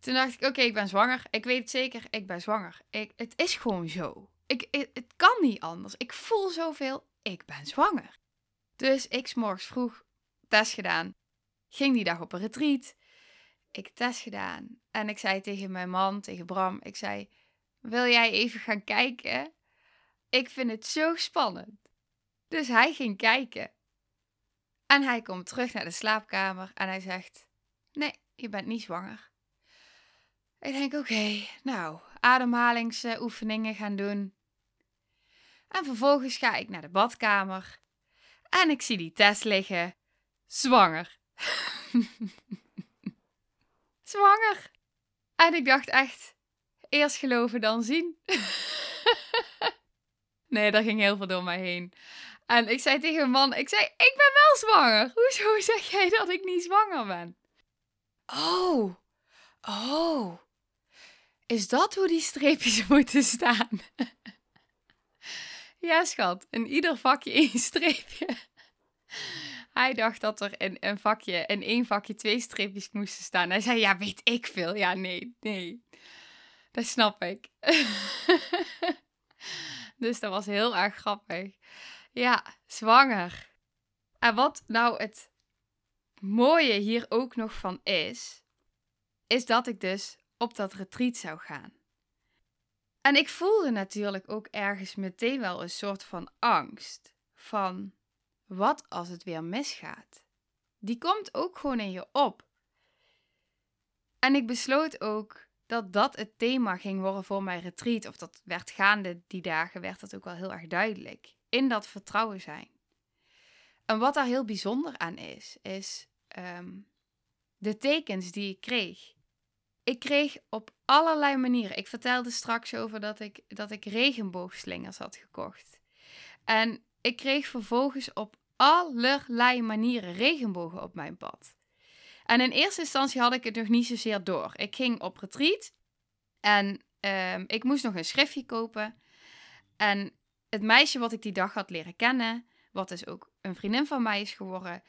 Toen 0.00 0.14
dacht 0.14 0.34
ik: 0.34 0.48
oké, 0.48 0.60
ik 0.60 0.74
ben 0.74 0.88
zwanger. 0.88 1.22
Ik 1.30 1.44
weet 1.44 1.58
het 1.58 1.70
zeker, 1.70 2.04
ik 2.10 2.26
ben 2.26 2.40
zwanger. 2.40 2.80
Ik, 2.90 3.12
het 3.16 3.32
is 3.36 3.56
gewoon 3.56 3.88
zo. 3.88 4.30
Ik, 4.46 4.68
het, 4.70 4.90
het 4.94 5.12
kan 5.16 5.36
niet 5.40 5.60
anders. 5.60 5.94
Ik 5.96 6.12
voel 6.12 6.48
zoveel, 6.48 7.06
ik 7.22 7.44
ben 7.44 7.66
zwanger. 7.66 8.18
Dus 8.76 9.08
ik 9.08 9.26
s'morgens 9.26 9.64
vroeg 9.64 10.04
test 10.48 10.72
gedaan. 10.72 11.14
Ging 11.68 11.94
die 11.94 12.04
dag 12.04 12.20
op 12.20 12.32
een 12.32 12.40
retreat. 12.40 12.94
Ik 13.70 13.88
test 13.88 14.20
gedaan. 14.20 14.80
En 14.90 15.08
ik 15.08 15.18
zei 15.18 15.40
tegen 15.40 15.70
mijn 15.70 15.90
man, 15.90 16.20
tegen 16.20 16.46
Bram, 16.46 16.78
ik 16.82 16.96
zei: 16.96 17.28
Wil 17.80 18.06
jij 18.06 18.30
even 18.30 18.60
gaan 18.60 18.84
kijken? 18.84 19.52
Ik 20.32 20.50
vind 20.50 20.70
het 20.70 20.86
zo 20.86 21.14
spannend. 21.14 21.80
Dus 22.48 22.68
hij 22.68 22.92
ging 22.92 23.16
kijken. 23.16 23.70
En 24.86 25.02
hij 25.02 25.22
komt 25.22 25.46
terug 25.46 25.72
naar 25.72 25.84
de 25.84 25.90
slaapkamer 25.90 26.70
en 26.74 26.88
hij 26.88 27.00
zegt: 27.00 27.46
Nee, 27.92 28.14
je 28.34 28.48
bent 28.48 28.66
niet 28.66 28.82
zwanger. 28.82 29.30
Ik 30.60 30.72
denk: 30.72 30.94
Oké, 30.94 31.46
nou, 31.62 32.00
ademhalingsoefeningen 32.20 33.74
gaan 33.74 33.96
doen. 33.96 34.34
En 35.68 35.84
vervolgens 35.84 36.36
ga 36.36 36.54
ik 36.54 36.68
naar 36.68 36.80
de 36.80 36.88
badkamer 36.88 37.80
en 38.48 38.70
ik 38.70 38.82
zie 38.82 38.96
die 38.96 39.12
test 39.12 39.44
liggen. 39.44 39.94
Zwanger. 40.46 41.18
Zwanger. 44.12 44.70
En 45.34 45.54
ik 45.54 45.64
dacht 45.64 45.88
echt: 45.88 46.34
eerst 46.88 47.16
geloven 47.16 47.60
dan 47.60 47.82
zien. 47.82 48.16
Nee, 50.52 50.70
daar 50.70 50.82
ging 50.82 51.00
heel 51.00 51.16
veel 51.16 51.26
door 51.26 51.42
mij 51.42 51.58
heen. 51.58 51.92
En 52.46 52.68
ik 52.68 52.80
zei 52.80 52.98
tegen 52.98 53.18
mijn 53.18 53.30
man, 53.30 53.54
ik 53.54 53.68
zei, 53.68 53.82
ik 53.82 54.14
ben 54.16 54.32
wel 54.34 54.56
zwanger. 54.56 55.10
Hoezo 55.14 55.60
zeg 55.60 55.90
jij 55.90 56.08
dat 56.08 56.28
ik 56.28 56.44
niet 56.44 56.62
zwanger 56.62 57.06
ben? 57.06 57.36
Oh, 58.26 58.94
oh. 59.60 60.38
Is 61.46 61.68
dat 61.68 61.94
hoe 61.94 62.08
die 62.08 62.20
streepjes 62.20 62.86
moeten 62.88 63.22
staan? 63.22 63.68
ja, 65.78 66.04
schat. 66.04 66.46
In 66.50 66.66
ieder 66.66 66.96
vakje 66.96 67.32
één 67.42 67.58
streepje. 67.58 68.28
Hij 69.72 69.94
dacht 69.94 70.20
dat 70.20 70.40
er 70.40 70.60
in 70.60 70.76
een 70.80 70.98
vakje, 70.98 71.44
in 71.46 71.62
één 71.62 71.86
vakje 71.86 72.14
twee 72.14 72.40
streepjes 72.40 72.88
moesten 72.90 73.24
staan. 73.24 73.50
Hij 73.50 73.60
zei, 73.60 73.80
ja, 73.80 73.98
weet 73.98 74.20
ik 74.24 74.46
veel. 74.46 74.76
Ja, 74.76 74.94
nee, 74.94 75.36
nee. 75.40 75.84
Dat 76.70 76.86
snap 76.86 77.22
ik. 77.22 77.48
Dus 80.02 80.20
dat 80.20 80.30
was 80.30 80.46
heel 80.46 80.76
erg 80.76 80.94
grappig. 80.94 81.56
Ja, 82.12 82.44
zwanger. 82.66 83.50
En 84.18 84.34
wat 84.34 84.62
nou 84.66 85.02
het 85.02 85.30
mooie 86.20 86.72
hier 86.72 87.06
ook 87.08 87.36
nog 87.36 87.52
van 87.52 87.80
is, 87.82 88.42
is 89.26 89.46
dat 89.46 89.66
ik 89.66 89.80
dus 89.80 90.18
op 90.36 90.54
dat 90.54 90.72
retreat 90.72 91.16
zou 91.16 91.38
gaan. 91.38 91.72
En 93.00 93.16
ik 93.16 93.28
voelde 93.28 93.70
natuurlijk 93.70 94.30
ook 94.30 94.46
ergens 94.46 94.94
meteen 94.94 95.40
wel 95.40 95.62
een 95.62 95.70
soort 95.70 96.04
van 96.04 96.30
angst. 96.38 97.14
Van 97.34 97.94
wat 98.46 98.84
als 98.88 99.08
het 99.08 99.22
weer 99.22 99.44
misgaat? 99.44 100.24
Die 100.78 100.98
komt 100.98 101.34
ook 101.34 101.58
gewoon 101.58 101.80
in 101.80 101.90
je 101.90 102.06
op. 102.12 102.46
En 104.18 104.34
ik 104.34 104.46
besloot 104.46 105.00
ook 105.00 105.46
dat 105.72 105.92
dat 105.92 106.16
het 106.16 106.38
thema 106.38 106.76
ging 106.76 107.00
worden 107.00 107.24
voor 107.24 107.42
mijn 107.42 107.60
retreat. 107.60 108.06
Of 108.06 108.16
dat 108.16 108.40
werd 108.44 108.70
gaande 108.70 109.22
die 109.26 109.42
dagen, 109.42 109.80
werd 109.80 110.00
dat 110.00 110.14
ook 110.14 110.24
wel 110.24 110.34
heel 110.34 110.52
erg 110.52 110.66
duidelijk. 110.66 111.36
In 111.48 111.68
dat 111.68 111.86
vertrouwen 111.86 112.40
zijn. 112.40 112.68
En 113.84 113.98
wat 113.98 114.14
daar 114.14 114.26
heel 114.26 114.44
bijzonder 114.44 114.98
aan 114.98 115.16
is, 115.16 115.56
is 115.62 116.08
ehm, 116.28 116.70
de 117.56 117.76
tekens 117.76 118.30
die 118.30 118.50
ik 118.50 118.60
kreeg. 118.60 119.12
Ik 119.84 119.98
kreeg 119.98 120.36
op 120.48 120.70
allerlei 120.84 121.36
manieren. 121.36 121.76
Ik 121.76 121.88
vertelde 121.88 122.30
straks 122.30 122.74
over 122.74 123.00
dat 123.00 123.20
ik, 123.20 123.40
dat 123.48 123.70
ik 123.70 123.84
regenboogslingers 123.84 124.98
had 124.98 125.16
gekocht. 125.16 125.80
En 126.44 126.84
ik 127.00 127.16
kreeg 127.16 127.46
vervolgens 127.46 128.12
op 128.12 128.36
allerlei 128.56 129.62
manieren 129.62 130.12
regenbogen 130.12 130.82
op 130.82 130.94
mijn 130.94 131.16
pad. 131.16 131.54
En 132.32 132.40
in 132.40 132.50
eerste 132.50 132.80
instantie 132.80 133.20
had 133.20 133.34
ik 133.34 133.44
het 133.44 133.54
nog 133.54 133.68
niet 133.68 133.86
zozeer 133.86 134.24
door. 134.24 134.52
Ik 134.56 134.76
ging 134.76 135.00
op 135.00 135.16
retreat 135.16 135.72
en 136.40 136.82
ehm, 137.00 137.44
ik 137.46 137.64
moest 137.64 137.84
nog 137.84 137.94
een 137.94 138.04
schriftje 138.04 138.46
kopen. 138.46 139.02
En 139.76 140.12
het 140.48 140.62
meisje 140.62 140.98
wat 140.98 141.12
ik 141.12 141.22
die 141.22 141.32
dag 141.32 141.54
had 141.54 141.70
leren 141.70 141.96
kennen, 141.96 142.46
wat 142.70 142.88
dus 142.88 143.06
ook 143.06 143.32
een 143.40 143.54
vriendin 143.54 143.86
van 143.86 144.02
mij 144.02 144.20
is 144.20 144.32
geworden, 144.32 144.82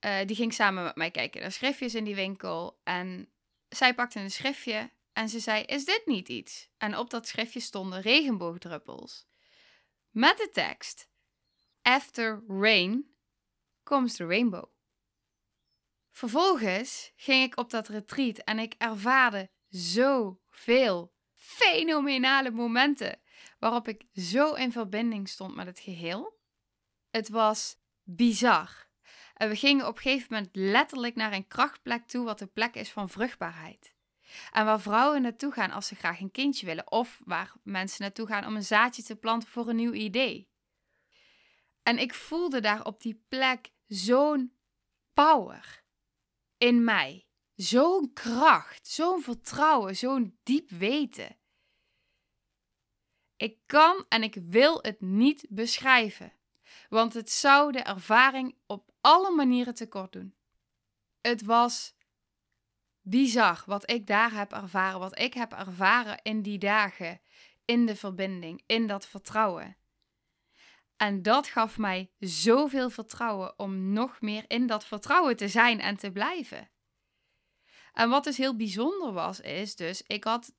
uh, 0.00 0.18
die 0.26 0.36
ging 0.36 0.54
samen 0.54 0.84
met 0.84 0.96
mij 0.96 1.10
kijken 1.10 1.40
naar 1.40 1.52
schriftjes 1.52 1.94
in 1.94 2.04
die 2.04 2.14
winkel. 2.14 2.80
En 2.84 3.28
zij 3.68 3.94
pakte 3.94 4.20
een 4.20 4.30
schriftje 4.30 4.90
en 5.12 5.28
ze 5.28 5.38
zei: 5.38 5.62
Is 5.62 5.84
dit 5.84 6.02
niet 6.04 6.28
iets? 6.28 6.68
En 6.78 6.96
op 6.96 7.10
dat 7.10 7.28
schriftje 7.28 7.60
stonden 7.60 8.00
regenboogdruppels. 8.00 9.26
Met 10.10 10.36
de 10.36 10.50
tekst: 10.52 11.08
After 11.82 12.42
rain 12.48 13.14
comes 13.82 14.16
the 14.16 14.26
rainbow. 14.26 14.79
Vervolgens 16.20 17.12
ging 17.16 17.44
ik 17.44 17.58
op 17.58 17.70
dat 17.70 17.88
retreat 17.88 18.38
en 18.38 18.58
ik 18.58 18.74
ervaarde 18.78 19.50
zoveel 19.68 21.12
fenomenale 21.34 22.50
momenten 22.50 23.20
waarop 23.58 23.88
ik 23.88 24.04
zo 24.12 24.54
in 24.54 24.72
verbinding 24.72 25.28
stond 25.28 25.54
met 25.54 25.66
het 25.66 25.80
geheel. 25.80 26.38
Het 27.10 27.28
was 27.28 27.76
bizar. 28.02 28.88
En 29.34 29.48
we 29.48 29.56
gingen 29.56 29.86
op 29.86 29.96
een 29.96 30.02
gegeven 30.02 30.26
moment 30.30 30.56
letterlijk 30.56 31.14
naar 31.14 31.32
een 31.32 31.46
krachtplek 31.46 32.06
toe, 32.06 32.24
wat 32.24 32.38
de 32.38 32.46
plek 32.46 32.74
is 32.74 32.90
van 32.90 33.08
vruchtbaarheid. 33.08 33.94
En 34.52 34.64
waar 34.64 34.80
vrouwen 34.80 35.22
naartoe 35.22 35.52
gaan 35.52 35.70
als 35.70 35.86
ze 35.86 35.94
graag 35.94 36.20
een 36.20 36.30
kindje 36.30 36.66
willen, 36.66 36.90
of 36.90 37.20
waar 37.24 37.52
mensen 37.62 38.02
naartoe 38.02 38.26
gaan 38.26 38.46
om 38.46 38.56
een 38.56 38.64
zaadje 38.64 39.02
te 39.02 39.16
planten 39.16 39.48
voor 39.48 39.68
een 39.68 39.76
nieuw 39.76 39.92
idee. 39.92 40.48
En 41.82 41.98
ik 41.98 42.14
voelde 42.14 42.60
daar 42.60 42.84
op 42.84 43.00
die 43.00 43.24
plek 43.28 43.70
zo'n 43.86 44.54
power 45.12 45.79
in 46.60 46.84
mij. 46.84 47.26
Zo'n 47.54 48.12
kracht, 48.12 48.86
zo'n 48.86 49.22
vertrouwen, 49.22 49.96
zo'n 49.96 50.38
diep 50.42 50.70
weten. 50.70 51.36
Ik 53.36 53.58
kan 53.66 54.04
en 54.08 54.22
ik 54.22 54.34
wil 54.34 54.78
het 54.82 55.00
niet 55.00 55.46
beschrijven, 55.48 56.32
want 56.88 57.14
het 57.14 57.30
zou 57.30 57.72
de 57.72 57.78
ervaring 57.78 58.56
op 58.66 58.90
alle 59.00 59.30
manieren 59.30 59.74
tekort 59.74 60.12
doen. 60.12 60.34
Het 61.20 61.42
was 61.42 61.94
bizar 63.00 63.62
wat 63.66 63.90
ik 63.90 64.06
daar 64.06 64.32
heb 64.32 64.52
ervaren, 64.52 65.00
wat 65.00 65.18
ik 65.18 65.34
heb 65.34 65.52
ervaren 65.52 66.22
in 66.22 66.42
die 66.42 66.58
dagen, 66.58 67.20
in 67.64 67.86
de 67.86 67.96
verbinding, 67.96 68.62
in 68.66 68.86
dat 68.86 69.06
vertrouwen. 69.06 69.76
En 71.00 71.22
dat 71.22 71.46
gaf 71.46 71.78
mij 71.78 72.10
zoveel 72.18 72.90
vertrouwen 72.90 73.58
om 73.58 73.92
nog 73.92 74.20
meer 74.20 74.44
in 74.48 74.66
dat 74.66 74.84
vertrouwen 74.84 75.36
te 75.36 75.48
zijn 75.48 75.80
en 75.80 75.96
te 75.96 76.10
blijven. 76.10 76.70
En 77.92 78.08
wat 78.08 78.24
dus 78.24 78.36
heel 78.36 78.56
bijzonder 78.56 79.12
was, 79.12 79.40
is 79.40 79.76
dus, 79.76 80.02
ik 80.02 80.24
had 80.24 80.54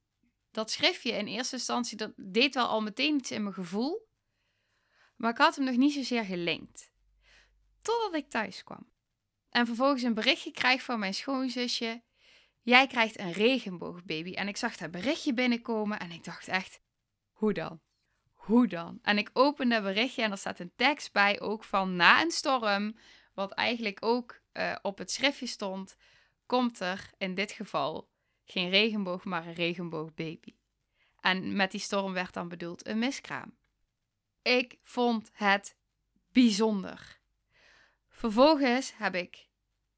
dat 0.52 0.72
schriftje 0.72 1.12
in 1.12 1.28
eerste 1.28 1.56
instantie, 1.56 1.98
dat 1.98 2.14
deed 2.16 2.54
wel 2.54 2.68
al 2.68 2.82
meteen 2.82 3.16
iets 3.16 3.32
in 3.32 3.42
mijn 3.42 3.54
gevoel. 3.54 4.08
Maar 5.16 5.32
ik 5.32 5.38
had 5.38 5.56
hem 5.56 5.66
nog 5.66 5.76
niet 5.76 5.94
zozeer 5.94 6.26
gelinkt. 6.26 6.92
Totdat 7.82 8.14
ik 8.14 8.30
thuis 8.30 8.64
kwam. 8.64 8.92
En 9.50 9.66
vervolgens 9.66 10.04
een 10.04 10.14
berichtje 10.14 10.52
krijg 10.52 10.84
van 10.84 11.00
mijn 11.00 11.14
schoonzusje. 11.14 12.04
Jij 12.62 12.88
krijgt 12.88 13.20
een 13.20 13.32
regenboogbaby. 13.32 14.34
En 14.34 14.48
ik 14.48 14.58
zag 14.58 14.78
dat 14.78 14.92
berichtje 14.92 15.34
binnenkomen 15.34 16.00
en 16.00 16.12
ik 16.12 16.24
dacht 16.24 16.48
echt, 16.48 16.82
hoe 17.32 17.54
dan? 17.54 17.82
Hoe 18.42 18.68
dan? 18.68 19.00
En 19.02 19.18
ik 19.18 19.30
opende 19.34 19.76
het 19.76 19.84
berichtje 19.84 20.22
en 20.22 20.32
er 20.32 20.38
staat 20.38 20.60
een 20.60 20.72
tekst 20.76 21.12
bij 21.12 21.40
ook 21.40 21.64
van 21.64 21.96
na 21.96 22.22
een 22.22 22.32
storm. 22.32 22.96
Wat 23.34 23.52
eigenlijk 23.52 23.98
ook 24.06 24.42
uh, 24.54 24.76
op 24.82 24.98
het 24.98 25.12
schriftje 25.12 25.46
stond. 25.46 25.98
Komt 26.46 26.80
er 26.80 27.10
in 27.18 27.36
dit 27.36 27.52
geval 27.52 28.10
geen 28.46 28.70
regenboog, 28.70 29.24
maar 29.24 29.48
een 29.48 29.54
regenboogbaby. 29.54 30.56
En 31.20 31.56
met 31.56 31.72
die 31.72 31.80
storm 31.80 32.14
werd 32.14 32.34
dan 32.34 32.48
bedoeld 32.48 32.88
een 32.88 33.00
miskraam. 33.00 33.56
Ik 34.42 34.78
vond 34.82 35.30
het 35.34 35.76
bijzonder. 36.32 37.20
Vervolgens 38.10 38.94
heb 38.98 39.16
ik 39.16 39.48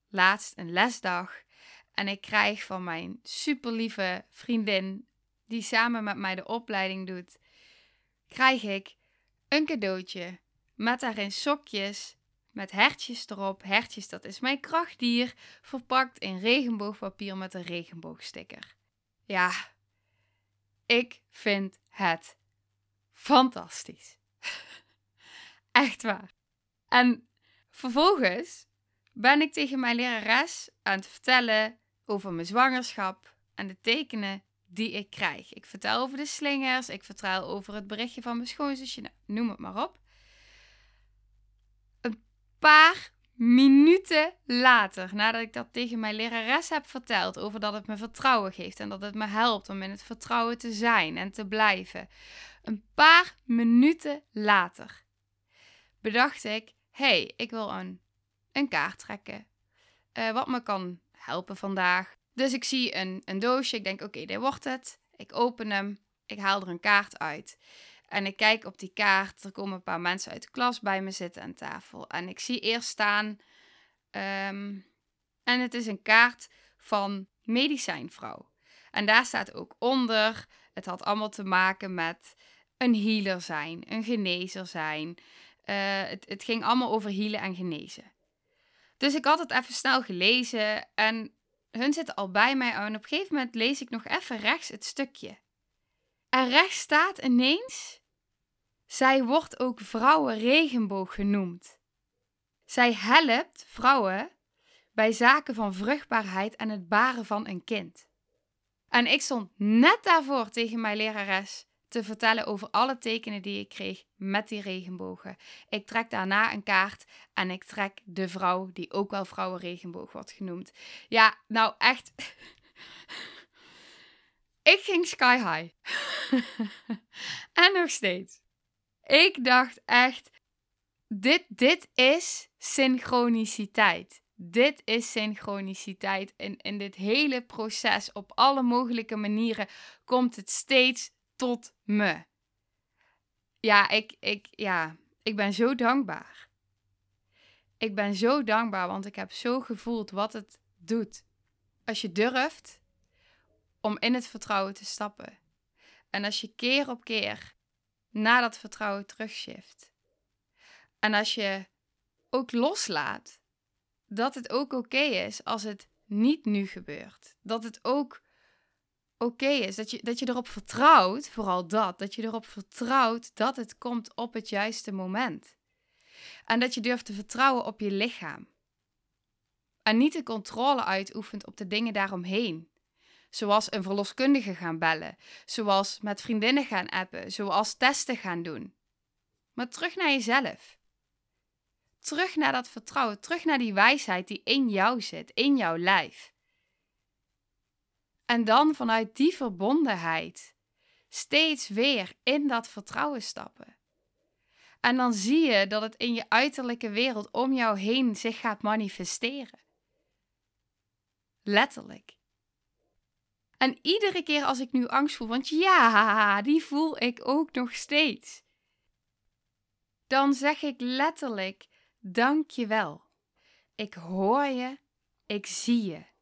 laatst 0.09 0.57
een 0.57 0.71
lesdag 0.71 1.43
en 1.93 2.07
ik 2.07 2.21
krijg 2.21 2.63
van 2.63 2.83
mijn 2.83 3.19
superlieve 3.23 4.25
vriendin, 4.29 5.07
die 5.45 5.61
samen 5.61 6.03
met 6.03 6.17
mij 6.17 6.35
de 6.35 6.45
opleiding 6.45 7.07
doet, 7.07 7.37
krijg 8.33 8.63
ik 8.63 8.95
een 9.47 9.65
cadeautje 9.65 10.39
met 10.75 10.99
daarin 10.99 11.31
sokjes 11.31 12.15
met 12.53 12.71
hertjes 12.71 13.29
erop. 13.29 13.63
Hertjes, 13.63 14.09
dat 14.09 14.25
is 14.25 14.39
mijn 14.39 14.59
krachtdier, 14.59 15.33
verpakt 15.61 16.19
in 16.19 16.39
regenboogpapier 16.39 17.37
met 17.37 17.53
een 17.53 17.63
regenboogsticker. 17.63 18.75
Ja, 19.25 19.51
ik 20.85 21.21
vind 21.29 21.79
het 21.89 22.37
fantastisch. 23.11 24.17
Echt 25.71 26.01
waar. 26.01 26.31
En 26.87 27.27
vervolgens 27.69 28.67
ben 29.11 29.41
ik 29.41 29.53
tegen 29.53 29.79
mijn 29.79 29.95
lerares 29.95 30.69
aan 30.81 30.97
het 30.97 31.07
vertellen 31.07 31.79
over 32.05 32.33
mijn 32.33 32.47
zwangerschap 32.47 33.35
en 33.55 33.67
de 33.67 33.77
tekenen 33.81 34.43
die 34.73 34.91
ik 34.91 35.09
krijg. 35.09 35.53
Ik 35.53 35.65
vertel 35.65 36.01
over 36.01 36.17
de 36.17 36.25
slingers, 36.25 36.89
ik 36.89 37.03
vertel 37.03 37.43
over 37.43 37.73
het 37.73 37.87
berichtje 37.87 38.21
van 38.21 38.35
mijn 38.35 38.47
schoonzusje, 38.47 39.01
nou, 39.01 39.13
noem 39.25 39.49
het 39.49 39.59
maar 39.59 39.83
op. 39.83 39.99
Een 42.01 42.23
paar 42.59 43.11
minuten 43.33 44.33
later, 44.45 45.15
nadat 45.15 45.41
ik 45.41 45.53
dat 45.53 45.67
tegen 45.71 45.99
mijn 45.99 46.15
lerares 46.15 46.69
heb 46.69 46.87
verteld 46.87 47.39
over 47.39 47.59
dat 47.59 47.73
het 47.73 47.87
me 47.87 47.97
vertrouwen 47.97 48.53
geeft 48.53 48.79
en 48.79 48.89
dat 48.89 49.01
het 49.01 49.15
me 49.15 49.25
helpt 49.25 49.69
om 49.69 49.81
in 49.81 49.89
het 49.89 50.03
vertrouwen 50.03 50.57
te 50.57 50.71
zijn 50.71 51.17
en 51.17 51.31
te 51.31 51.47
blijven. 51.47 52.09
Een 52.63 52.83
paar 52.93 53.37
minuten 53.43 54.23
later 54.31 55.03
bedacht 56.03 56.43
ik: 56.43 56.73
hey, 56.91 57.33
ik 57.35 57.49
wil 57.49 57.69
een, 57.69 58.01
een 58.51 58.67
kaart 58.67 58.99
trekken. 58.99 59.47
Uh, 60.13 60.31
wat 60.31 60.47
me 60.47 60.63
kan 60.63 60.99
helpen 61.11 61.57
vandaag. 61.57 62.15
Dus 62.33 62.53
ik 62.53 62.63
zie 62.63 62.95
een, 62.95 63.21
een 63.25 63.39
doosje. 63.39 63.75
Ik 63.75 63.83
denk: 63.83 64.01
oké, 64.01 64.25
dit 64.25 64.37
wordt 64.37 64.63
het. 64.63 64.99
Ik 65.15 65.35
open 65.35 65.71
hem. 65.71 65.99
Ik 66.25 66.39
haal 66.39 66.61
er 66.61 66.67
een 66.67 66.79
kaart 66.79 67.19
uit. 67.19 67.57
En 68.07 68.25
ik 68.25 68.37
kijk 68.37 68.65
op 68.65 68.77
die 68.77 68.91
kaart. 68.93 69.43
Er 69.43 69.51
komen 69.51 69.73
een 69.73 69.83
paar 69.83 70.01
mensen 70.01 70.31
uit 70.31 70.41
de 70.41 70.51
klas 70.51 70.79
bij 70.79 71.01
me 71.01 71.11
zitten 71.11 71.41
aan 71.41 71.53
tafel. 71.53 72.07
En 72.07 72.29
ik 72.29 72.39
zie 72.39 72.59
eerst 72.59 72.89
staan. 72.89 73.27
Um, 74.11 74.85
en 75.43 75.59
het 75.59 75.73
is 75.73 75.85
een 75.85 76.01
kaart 76.01 76.49
van 76.77 77.27
medicijnvrouw. 77.43 78.49
En 78.91 79.05
daar 79.05 79.25
staat 79.25 79.53
ook 79.53 79.75
onder. 79.79 80.45
Het 80.73 80.85
had 80.85 81.03
allemaal 81.03 81.29
te 81.29 81.43
maken 81.43 81.93
met 81.93 82.35
een 82.77 82.95
healer 82.95 83.41
zijn, 83.41 83.83
een 83.87 84.03
genezer 84.03 84.67
zijn. 84.67 85.07
Uh, 85.65 86.01
het, 86.03 86.25
het 86.29 86.43
ging 86.43 86.63
allemaal 86.63 86.91
over 86.91 87.11
healen 87.11 87.39
en 87.39 87.55
genezen. 87.55 88.11
Dus 88.97 89.15
ik 89.15 89.25
had 89.25 89.39
het 89.39 89.51
even 89.51 89.73
snel 89.73 90.01
gelezen 90.01 90.87
en 90.95 91.33
hun 91.77 91.93
zitten 91.93 92.15
al 92.15 92.31
bij 92.31 92.55
mij. 92.55 92.71
En 92.71 92.95
op 92.95 93.03
een 93.03 93.09
gegeven 93.09 93.35
moment 93.35 93.55
lees 93.55 93.81
ik 93.81 93.89
nog 93.89 94.05
even 94.05 94.37
rechts 94.37 94.69
het 94.69 94.85
stukje. 94.85 95.37
En 96.29 96.49
rechts 96.49 96.79
staat 96.79 97.17
ineens: 97.17 98.01
Zij 98.85 99.23
wordt 99.23 99.59
ook 99.59 99.79
vrouwen 99.79 100.37
regenboog 100.37 101.13
genoemd. 101.13 101.79
Zij 102.65 102.93
helpt 102.93 103.65
vrouwen 103.67 104.31
bij 104.91 105.11
zaken 105.11 105.55
van 105.55 105.73
vruchtbaarheid 105.73 106.55
en 106.55 106.69
het 106.69 106.87
baren 106.87 107.25
van 107.25 107.47
een 107.47 107.63
kind. 107.63 108.07
En 108.89 109.07
ik 109.07 109.21
stond 109.21 109.51
net 109.55 109.99
daarvoor 110.01 110.49
tegen 110.49 110.81
mijn 110.81 110.97
lerares 110.97 111.67
te 111.93 112.03
vertellen 112.03 112.45
over 112.45 112.69
alle 112.69 112.97
tekenen 112.97 113.41
die 113.41 113.59
ik 113.59 113.69
kreeg 113.69 114.03
met 114.15 114.47
die 114.47 114.61
regenbogen. 114.61 115.37
Ik 115.69 115.87
trek 115.87 116.09
daarna 116.09 116.53
een 116.53 116.63
kaart 116.63 117.05
en 117.33 117.51
ik 117.51 117.63
trek 117.63 117.99
de 118.03 118.29
vrouw 118.29 118.69
die 118.73 118.91
ook 118.91 119.11
wel 119.11 119.25
vrouwenregenboog 119.25 120.11
wordt 120.11 120.31
genoemd. 120.31 120.71
Ja, 121.07 121.35
nou 121.47 121.73
echt. 121.77 122.11
Ik 124.73 124.79
ging 124.79 125.07
sky 125.07 125.37
high. 125.37 125.73
en 127.63 127.73
nog 127.73 127.89
steeds. 127.89 128.41
Ik 129.03 129.43
dacht 129.43 129.81
echt, 129.85 130.29
dit, 131.07 131.45
dit 131.47 131.89
is 131.93 132.49
synchroniciteit. 132.57 134.21
Dit 134.35 134.81
is 134.85 135.11
synchroniciteit. 135.11 136.33
En 136.35 136.57
in 136.57 136.77
dit 136.77 136.95
hele 136.95 137.41
proces, 137.41 138.11
op 138.11 138.31
alle 138.35 138.61
mogelijke 138.61 139.15
manieren, 139.15 139.67
komt 140.03 140.35
het 140.35 140.49
steeds 140.49 141.11
tot 141.43 141.73
me. 141.83 142.23
Ja, 143.59 143.89
ik, 143.89 144.15
ik, 144.19 144.47
ja, 144.51 144.95
ik 145.23 145.35
ben 145.35 145.53
zo 145.53 145.75
dankbaar. 145.75 146.47
Ik 147.77 147.95
ben 147.95 148.15
zo 148.15 148.43
dankbaar, 148.43 148.87
want 148.87 149.05
ik 149.05 149.15
heb 149.15 149.31
zo 149.31 149.61
gevoeld 149.61 150.11
wat 150.11 150.33
het 150.33 150.59
doet. 150.77 151.23
Als 151.85 152.01
je 152.01 152.11
durft 152.11 152.79
om 153.81 153.97
in 153.99 154.13
het 154.13 154.27
vertrouwen 154.27 154.73
te 154.73 154.85
stappen. 154.85 155.37
En 156.09 156.23
als 156.23 156.41
je 156.41 156.53
keer 156.55 156.89
op 156.89 157.03
keer 157.03 157.53
naar 158.09 158.41
dat 158.41 158.57
vertrouwen 158.57 159.05
terugshift. 159.05 159.91
En 160.99 161.13
als 161.13 161.35
je 161.35 161.65
ook 162.29 162.51
loslaat 162.51 163.39
dat 164.07 164.35
het 164.35 164.49
ook 164.49 164.73
oké 164.73 164.97
is 164.97 165.43
als 165.43 165.63
het 165.63 165.87
niet 166.05 166.45
nu 166.45 166.67
gebeurt. 166.67 167.35
Dat 167.41 167.63
het 167.63 167.79
ook 167.81 168.21
oké 169.23 169.47
is. 169.47 169.75
Dat 169.75 169.91
je, 169.91 169.99
dat 170.03 170.19
je 170.19 170.29
erop 170.29 170.47
vertrouwt, 170.47 171.29
vooral 171.29 171.67
dat, 171.67 171.99
dat 171.99 172.15
je 172.15 172.23
erop 172.23 172.45
vertrouwt 172.45 173.35
dat 173.35 173.55
het 173.55 173.77
komt 173.77 174.15
op 174.15 174.33
het 174.33 174.49
juiste 174.49 174.91
moment. 174.91 175.55
En 176.45 176.59
dat 176.59 176.73
je 176.73 176.81
durft 176.81 177.05
te 177.05 177.13
vertrouwen 177.13 177.65
op 177.65 177.79
je 177.79 177.91
lichaam. 177.91 178.47
En 179.83 179.97
niet 179.97 180.13
de 180.13 180.23
controle 180.23 180.83
uitoefent 180.83 181.45
op 181.45 181.57
de 181.57 181.67
dingen 181.67 181.93
daaromheen. 181.93 182.67
Zoals 183.29 183.71
een 183.71 183.83
verloskundige 183.83 184.55
gaan 184.55 184.79
bellen, 184.79 185.17
zoals 185.45 185.99
met 186.01 186.21
vriendinnen 186.21 186.65
gaan 186.65 186.89
appen, 186.89 187.31
zoals 187.31 187.73
testen 187.73 188.17
gaan 188.17 188.43
doen. 188.43 188.73
Maar 189.53 189.69
terug 189.69 189.95
naar 189.95 190.09
jezelf. 190.09 190.77
Terug 191.99 192.35
naar 192.35 192.51
dat 192.51 192.67
vertrouwen, 192.67 193.19
terug 193.19 193.45
naar 193.45 193.57
die 193.57 193.73
wijsheid 193.73 194.27
die 194.27 194.41
in 194.43 194.69
jou 194.69 195.01
zit, 195.01 195.31
in 195.33 195.57
jouw 195.57 195.77
lijf. 195.77 196.32
En 198.25 198.43
dan 198.43 198.75
vanuit 198.75 199.15
die 199.15 199.35
verbondenheid 199.35 200.55
steeds 201.09 201.67
weer 201.67 202.13
in 202.23 202.47
dat 202.47 202.67
vertrouwen 202.67 203.21
stappen. 203.21 203.77
En 204.79 204.97
dan 204.97 205.13
zie 205.13 205.51
je 205.51 205.67
dat 205.67 205.81
het 205.81 205.95
in 205.95 206.13
je 206.13 206.25
uiterlijke 206.29 206.89
wereld 206.89 207.31
om 207.31 207.53
jou 207.53 207.79
heen 207.79 208.15
zich 208.15 208.39
gaat 208.39 208.61
manifesteren. 208.61 209.59
Letterlijk. 211.41 212.17
En 213.57 213.79
iedere 213.81 214.23
keer 214.23 214.43
als 214.43 214.59
ik 214.59 214.71
nu 214.71 214.87
angst 214.87 215.15
voel, 215.15 215.27
want 215.27 215.47
ja, 215.47 216.41
die 216.41 216.63
voel 216.63 217.03
ik 217.03 217.27
ook 217.27 217.53
nog 217.53 217.73
steeds. 217.73 218.43
Dan 220.07 220.33
zeg 220.33 220.61
ik 220.61 220.75
letterlijk: 220.77 221.67
Dank 221.99 222.49
je 222.49 222.67
wel. 222.67 223.03
Ik 223.75 223.93
hoor 223.93 224.45
je, 224.45 224.79
ik 225.25 225.45
zie 225.45 225.83
je. 225.83 226.12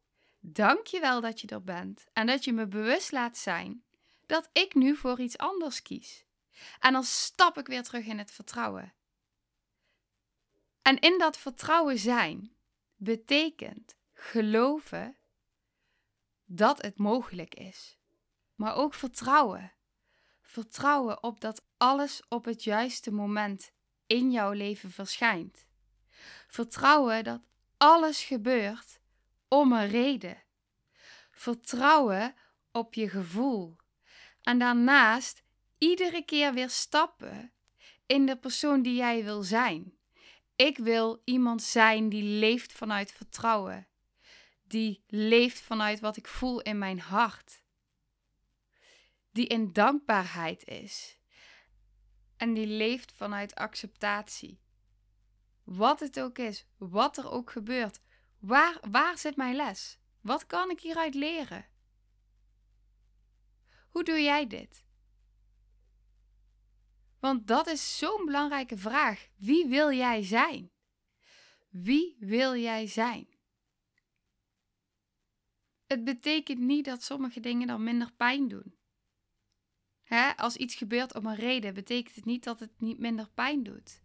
Dank 0.44 0.88
je 0.88 1.00
wel 1.00 1.22
dat 1.22 1.42
je 1.42 1.48
er 1.48 1.64
bent 1.64 2.06
en 2.14 2.28
dat 2.28 2.44
je 2.44 2.54
me 2.54 2.68
bewust 2.68 3.12
laat 3.12 3.38
zijn 3.38 3.84
dat 4.26 4.50
ik 4.54 4.74
nu 4.74 4.96
voor 4.96 5.20
iets 5.20 5.38
anders 5.38 5.82
kies. 5.82 6.26
En 6.80 6.94
dan 6.94 7.04
stap 7.04 7.58
ik 7.58 7.68
weer 7.68 7.84
terug 7.84 8.06
in 8.06 8.18
het 8.18 8.32
vertrouwen. 8.32 8.94
En 10.82 11.00
in 11.00 11.18
dat 11.18 11.38
vertrouwen 11.38 11.98
zijn 11.98 12.56
betekent 12.96 13.96
geloven 14.14 15.18
dat 16.46 16.82
het 16.82 16.98
mogelijk 16.98 17.56
is. 17.56 17.98
Maar 18.56 18.76
ook 18.76 18.94
vertrouwen. 18.94 19.74
Vertrouwen 20.42 21.24
op 21.24 21.42
dat 21.42 21.66
alles 21.78 22.22
op 22.30 22.46
het 22.46 22.64
juiste 22.64 23.12
moment 23.12 23.72
in 24.06 24.32
jouw 24.32 24.52
leven 24.52 24.92
verschijnt. 24.92 25.66
Vertrouwen 26.48 27.24
dat 27.24 27.42
alles 27.78 28.24
gebeurt 28.24 29.01
om 29.54 29.72
een 29.72 29.88
reden. 29.88 30.44
Vertrouwen 31.32 32.36
op 32.72 32.94
je 32.94 33.10
gevoel. 33.10 33.76
En 34.42 34.60
daarnaast 34.60 35.44
iedere 35.78 36.26
keer 36.26 36.54
weer 36.54 36.70
stappen 36.70 37.54
in 38.06 38.26
de 38.26 38.38
persoon 38.38 38.82
die 38.82 38.96
jij 38.96 39.24
wil 39.24 39.44
zijn. 39.44 39.94
Ik 40.56 40.78
wil 40.78 41.22
iemand 41.26 41.64
zijn 41.64 42.10
die 42.10 42.24
leeft 42.24 42.72
vanuit 42.72 43.12
vertrouwen. 43.12 43.88
Die 44.64 45.04
leeft 45.08 45.62
vanuit 45.62 46.00
wat 46.00 46.18
ik 46.18 46.28
voel 46.28 46.62
in 46.62 46.78
mijn 46.78 47.00
hart. 47.00 47.64
Die 49.32 49.48
in 49.48 49.74
dankbaarheid 49.74 50.68
is. 50.68 51.18
En 52.38 52.54
die 52.54 52.68
leeft 52.68 53.12
vanuit 53.12 53.56
acceptatie. 53.56 54.60
Wat 55.64 56.00
het 56.00 56.20
ook 56.20 56.38
is, 56.38 56.68
wat 56.78 57.18
er 57.18 57.32
ook 57.32 57.52
gebeurt. 57.52 58.02
Waar, 58.42 58.80
waar 58.90 59.18
zit 59.18 59.36
mijn 59.36 59.56
les? 59.56 60.00
Wat 60.22 60.46
kan 60.46 60.70
ik 60.70 60.80
hieruit 60.80 61.14
leren? 61.14 61.66
Hoe 63.90 64.04
doe 64.04 64.22
jij 64.22 64.48
dit? 64.48 64.86
Want 67.20 67.48
dat 67.48 67.68
is 67.68 67.98
zo'n 67.98 68.26
belangrijke 68.26 68.78
vraag. 68.78 69.28
Wie 69.36 69.68
wil 69.68 69.92
jij 69.92 70.24
zijn? 70.24 70.72
Wie 71.70 72.16
wil 72.20 72.56
jij 72.56 72.88
zijn? 72.88 73.28
Het 75.86 76.04
betekent 76.04 76.60
niet 76.60 76.86
dat 76.86 77.04
sommige 77.04 77.40
dingen 77.40 77.68
dan 77.68 77.84
minder 77.84 78.12
pijn 78.14 78.48
doen. 78.48 78.76
Hè? 80.04 80.38
Als 80.38 80.56
iets 80.56 80.76
gebeurt 80.76 81.16
om 81.16 81.26
een 81.26 81.36
reden, 81.36 81.74
betekent 81.74 82.16
het 82.16 82.26
niet 82.26 82.44
dat 82.44 82.60
het 82.60 82.82
niet 82.82 83.00
minder 83.00 83.30
pijn 83.30 83.64
doet. 83.64 84.02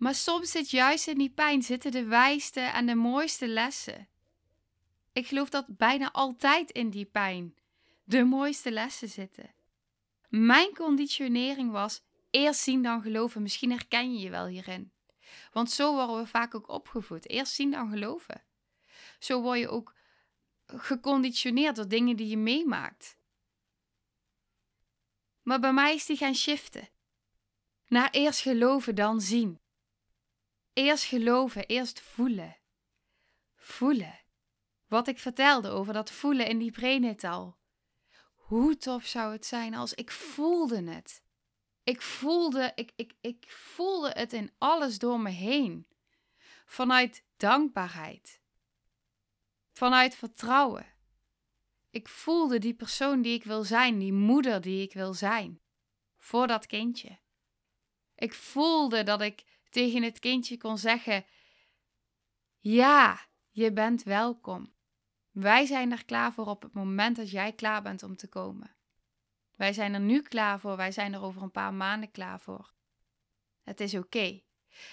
Maar 0.00 0.14
soms 0.14 0.50
zit 0.50 0.70
juist 0.70 1.06
in 1.06 1.18
die 1.18 1.30
pijn 1.30 1.62
zitten 1.62 1.90
de 1.90 2.04
wijste 2.04 2.60
en 2.60 2.86
de 2.86 2.94
mooiste 2.94 3.48
lessen. 3.48 4.08
Ik 5.12 5.26
geloof 5.26 5.48
dat 5.48 5.76
bijna 5.76 6.12
altijd 6.12 6.70
in 6.70 6.90
die 6.90 7.04
pijn 7.04 7.54
de 8.04 8.24
mooiste 8.24 8.70
lessen 8.70 9.08
zitten. 9.08 9.54
Mijn 10.28 10.74
conditionering 10.74 11.70
was 11.70 12.02
eerst 12.30 12.60
zien 12.60 12.82
dan 12.82 13.02
geloven. 13.02 13.42
Misschien 13.42 13.70
herken 13.70 14.12
je 14.14 14.20
je 14.20 14.30
wel 14.30 14.46
hierin. 14.46 14.92
Want 15.52 15.70
zo 15.70 15.94
worden 15.94 16.16
we 16.16 16.26
vaak 16.26 16.54
ook 16.54 16.68
opgevoed. 16.68 17.28
Eerst 17.28 17.52
zien 17.52 17.70
dan 17.70 17.90
geloven. 17.90 18.44
Zo 19.18 19.42
word 19.42 19.58
je 19.58 19.68
ook 19.68 19.94
geconditioneerd 20.66 21.76
door 21.76 21.88
dingen 21.88 22.16
die 22.16 22.28
je 22.28 22.36
meemaakt. 22.36 23.18
Maar 25.42 25.60
bij 25.60 25.72
mij 25.72 25.94
is 25.94 26.06
die 26.06 26.16
gaan 26.16 26.34
shiften. 26.34 26.88
Naar 27.86 28.10
eerst 28.10 28.40
geloven 28.40 28.94
dan 28.94 29.20
zien. 29.20 29.59
Eerst 30.72 31.04
geloven, 31.04 31.66
eerst 31.66 32.00
voelen. 32.00 32.56
Voelen. 33.56 34.20
Wat 34.86 35.08
ik 35.08 35.18
vertelde 35.18 35.68
over 35.68 35.92
dat 35.92 36.10
voelen 36.10 36.46
in 36.46 36.58
die 36.58 36.70
prenatal. 36.70 37.58
Hoe 38.34 38.76
tof 38.76 39.06
zou 39.06 39.32
het 39.32 39.46
zijn 39.46 39.74
als 39.74 39.94
ik 39.94 40.10
voelde 40.10 40.82
het. 40.82 41.22
Ik 41.82 42.02
voelde, 42.02 42.72
ik, 42.74 42.92
ik, 42.96 43.14
ik 43.20 43.50
voelde 43.50 44.10
het 44.10 44.32
in 44.32 44.52
alles 44.58 44.98
door 44.98 45.20
me 45.20 45.30
heen. 45.30 45.86
Vanuit 46.64 47.24
dankbaarheid. 47.36 48.40
Vanuit 49.72 50.14
vertrouwen. 50.14 50.86
Ik 51.90 52.08
voelde 52.08 52.58
die 52.58 52.74
persoon 52.74 53.22
die 53.22 53.34
ik 53.34 53.44
wil 53.44 53.64
zijn, 53.64 53.98
die 53.98 54.12
moeder 54.12 54.60
die 54.60 54.82
ik 54.82 54.92
wil 54.92 55.14
zijn. 55.14 55.60
Voor 56.16 56.46
dat 56.46 56.66
kindje. 56.66 57.18
Ik 58.14 58.34
voelde 58.34 59.02
dat 59.02 59.20
ik 59.20 59.44
tegen 59.70 60.02
het 60.02 60.18
kindje 60.18 60.56
kon 60.56 60.78
zeggen: 60.78 61.24
Ja, 62.58 63.26
je 63.50 63.72
bent 63.72 64.02
welkom. 64.02 64.72
Wij 65.30 65.66
zijn 65.66 65.92
er 65.92 66.04
klaar 66.04 66.32
voor 66.32 66.46
op 66.46 66.62
het 66.62 66.72
moment 66.72 67.16
dat 67.16 67.30
jij 67.30 67.52
klaar 67.52 67.82
bent 67.82 68.02
om 68.02 68.16
te 68.16 68.28
komen. 68.28 68.74
Wij 69.56 69.72
zijn 69.72 69.94
er 69.94 70.00
nu 70.00 70.22
klaar 70.22 70.60
voor, 70.60 70.76
wij 70.76 70.92
zijn 70.92 71.12
er 71.12 71.22
over 71.22 71.42
een 71.42 71.50
paar 71.50 71.74
maanden 71.74 72.10
klaar 72.10 72.40
voor. 72.40 72.72
Het 73.62 73.80
is 73.80 73.94
oké. 73.94 74.42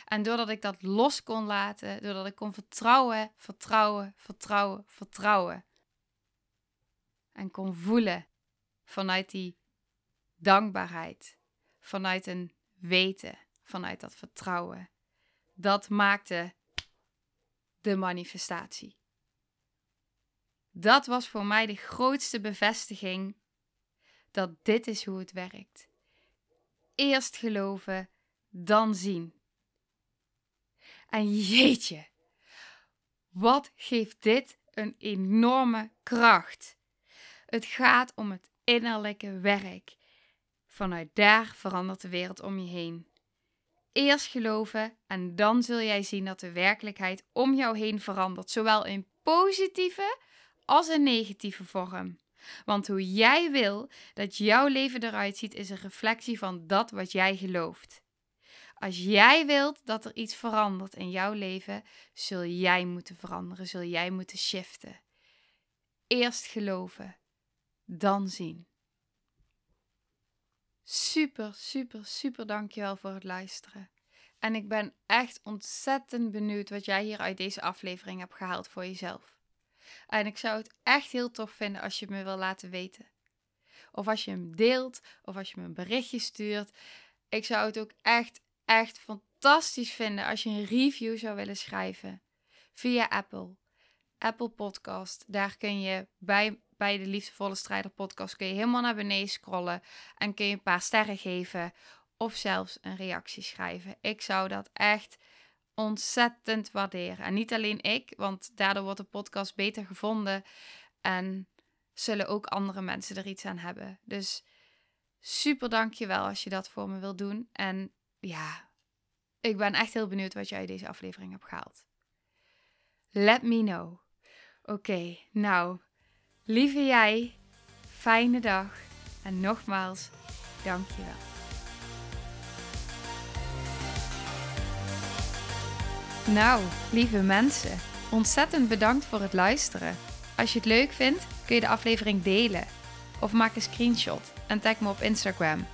En 0.05 0.23
doordat 0.23 0.49
ik 0.49 0.61
dat 0.61 0.81
los 0.81 1.23
kon 1.23 1.45
laten, 1.45 2.01
doordat 2.01 2.25
ik 2.25 2.35
kon 2.35 2.53
vertrouwen, 2.53 3.31
vertrouwen, 3.35 4.13
vertrouwen, 4.15 4.83
vertrouwen. 4.85 5.65
En 7.31 7.51
kon 7.51 7.73
voelen 7.73 8.27
vanuit 8.83 9.31
die 9.31 9.57
dankbaarheid, 10.35 11.37
vanuit 11.79 12.27
een 12.27 12.51
weten, 12.73 13.37
vanuit 13.67 13.99
dat 13.99 14.15
vertrouwen. 14.15 14.89
Dat 15.53 15.89
maakte 15.89 16.53
de 17.81 17.95
manifestatie. 17.95 18.97
Dat 20.71 21.05
was 21.05 21.27
voor 21.27 21.45
mij 21.45 21.65
de 21.65 21.75
grootste 21.75 22.41
bevestiging 22.41 23.35
dat 24.31 24.63
dit 24.63 24.87
is 24.87 25.05
hoe 25.05 25.19
het 25.19 25.31
werkt. 25.31 25.87
Eerst 26.95 27.37
geloven, 27.37 28.09
dan 28.49 28.95
zien. 28.95 29.33
En 31.09 31.35
jeetje, 31.35 32.07
wat 33.29 33.71
geeft 33.75 34.21
dit 34.21 34.59
een 34.73 34.95
enorme 34.97 35.91
kracht. 36.03 36.77
Het 37.45 37.65
gaat 37.65 38.13
om 38.15 38.31
het 38.31 38.51
innerlijke 38.63 39.39
werk. 39.39 39.95
Vanuit 40.65 41.09
daar 41.13 41.45
verandert 41.45 42.01
de 42.01 42.09
wereld 42.09 42.41
om 42.41 42.59
je 42.59 42.69
heen. 42.69 43.07
Eerst 43.97 44.27
geloven 44.27 44.97
en 45.07 45.35
dan 45.35 45.63
zul 45.63 45.81
jij 45.81 46.03
zien 46.03 46.25
dat 46.25 46.39
de 46.39 46.51
werkelijkheid 46.51 47.23
om 47.31 47.55
jou 47.55 47.77
heen 47.77 47.99
verandert, 47.99 48.49
zowel 48.49 48.85
in 48.85 49.07
positieve 49.23 50.17
als 50.65 50.89
in 50.89 51.03
negatieve 51.03 51.63
vorm. 51.63 52.19
Want 52.65 52.87
hoe 52.87 53.13
jij 53.13 53.51
wil 53.51 53.89
dat 54.13 54.37
jouw 54.37 54.67
leven 54.67 55.03
eruit 55.03 55.37
ziet, 55.37 55.53
is 55.53 55.69
een 55.69 55.77
reflectie 55.77 56.37
van 56.37 56.67
dat 56.67 56.91
wat 56.91 57.11
jij 57.11 57.37
gelooft. 57.37 58.01
Als 58.73 58.97
jij 58.97 59.45
wilt 59.45 59.81
dat 59.85 60.05
er 60.05 60.15
iets 60.15 60.35
verandert 60.35 60.95
in 60.95 61.09
jouw 61.09 61.33
leven, 61.33 61.83
zul 62.13 62.45
jij 62.45 62.85
moeten 62.85 63.15
veranderen, 63.15 63.67
zul 63.67 63.83
jij 63.83 64.09
moeten 64.09 64.37
shiften. 64.37 65.01
Eerst 66.07 66.45
geloven, 66.45 67.17
dan 67.85 68.27
zien. 68.27 68.67
Super, 70.89 71.53
super, 71.53 72.05
super 72.05 72.45
dankjewel 72.45 72.95
voor 72.95 73.13
het 73.13 73.23
luisteren. 73.23 73.89
En 74.39 74.55
ik 74.55 74.67
ben 74.67 74.93
echt 75.05 75.39
ontzettend 75.43 76.31
benieuwd 76.31 76.69
wat 76.69 76.85
jij 76.85 77.03
hier 77.03 77.17
uit 77.17 77.37
deze 77.37 77.61
aflevering 77.61 78.19
hebt 78.19 78.33
gehaald 78.33 78.67
voor 78.67 78.85
jezelf. 78.85 79.37
En 80.07 80.25
ik 80.25 80.37
zou 80.37 80.57
het 80.57 80.73
echt 80.83 81.11
heel 81.11 81.31
tof 81.31 81.51
vinden 81.51 81.81
als 81.81 81.99
je 81.99 82.05
het 82.05 82.13
me 82.13 82.23
wil 82.23 82.37
laten 82.37 82.69
weten. 82.69 83.05
Of 83.91 84.07
als 84.07 84.25
je 84.25 84.31
hem 84.31 84.55
deelt, 84.55 85.01
of 85.21 85.37
als 85.37 85.51
je 85.51 85.59
me 85.59 85.65
een 85.65 85.73
berichtje 85.73 86.19
stuurt. 86.19 86.71
Ik 87.29 87.45
zou 87.45 87.65
het 87.65 87.79
ook 87.79 87.91
echt, 88.01 88.41
echt 88.65 88.99
fantastisch 88.99 89.91
vinden 89.91 90.25
als 90.25 90.43
je 90.43 90.49
een 90.49 90.65
review 90.65 91.17
zou 91.17 91.35
willen 91.35 91.57
schrijven. 91.57 92.21
Via 92.73 93.05
Apple. 93.05 93.55
Apple 94.17 94.49
Podcast. 94.49 95.23
Daar 95.27 95.57
kun 95.57 95.81
je 95.81 96.07
bij, 96.17 96.59
bij 96.77 96.97
de 96.97 97.05
Liefdevolle 97.05 97.55
Strijder 97.55 97.91
podcast 97.91 98.35
kun 98.35 98.47
je 98.47 98.53
helemaal 98.53 98.81
naar 98.81 98.95
beneden 98.95 99.29
scrollen. 99.29 99.81
En 100.17 100.33
kun 100.33 100.45
je 100.45 100.53
een 100.53 100.61
paar 100.61 100.81
sterren 100.81 101.17
geven. 101.17 101.73
Of 102.17 102.35
zelfs 102.35 102.77
een 102.81 102.95
reactie 102.95 103.43
schrijven. 103.43 103.95
Ik 104.01 104.21
zou 104.21 104.47
dat 104.47 104.69
echt 104.73 105.17
ontzettend 105.73 106.71
waarderen. 106.71 107.25
En 107.25 107.33
niet 107.33 107.53
alleen 107.53 107.81
ik, 107.81 108.13
want 108.17 108.57
daardoor 108.57 108.83
wordt 108.83 108.99
de 108.99 109.03
podcast 109.03 109.55
beter 109.55 109.85
gevonden. 109.85 110.43
En 111.01 111.47
zullen 111.93 112.27
ook 112.27 112.45
andere 112.45 112.81
mensen 112.81 113.15
er 113.15 113.27
iets 113.27 113.45
aan 113.45 113.57
hebben. 113.57 113.99
Dus 114.03 114.43
super 115.19 115.69
dankjewel 115.69 116.25
als 116.25 116.43
je 116.43 116.49
dat 116.49 116.69
voor 116.69 116.89
me 116.89 116.99
wilt 116.99 117.17
doen. 117.17 117.49
En 117.51 117.91
ja, 118.19 118.69
ik 119.39 119.57
ben 119.57 119.73
echt 119.73 119.93
heel 119.93 120.07
benieuwd 120.07 120.33
wat 120.33 120.49
jij 120.49 120.65
deze 120.65 120.87
aflevering 120.87 121.31
hebt 121.31 121.45
gehaald. 121.45 121.85
Let 123.09 123.41
me 123.41 123.63
know. 123.63 123.99
Oké, 124.63 125.17
nou, 125.31 125.79
lieve 126.47 126.85
jij, 126.85 127.33
fijne 127.97 128.39
dag. 128.39 128.67
En 129.23 129.39
nogmaals, 129.39 130.09
dankjewel. 130.63 131.13
Nou, 136.25 136.63
lieve 136.91 137.21
mensen, 137.21 137.77
ontzettend 138.11 138.69
bedankt 138.69 139.05
voor 139.05 139.21
het 139.21 139.33
luisteren. 139.33 139.95
Als 140.37 140.53
je 140.53 140.59
het 140.59 140.67
leuk 140.67 140.91
vindt, 140.91 141.27
kun 141.45 141.55
je 141.55 141.61
de 141.61 141.67
aflevering 141.67 142.23
delen. 142.23 142.65
Of 143.19 143.31
maak 143.31 143.55
een 143.55 143.61
screenshot 143.61 144.33
en 144.47 144.59
tag 144.59 144.79
me 144.79 144.89
op 144.89 145.01
Instagram. 145.01 145.65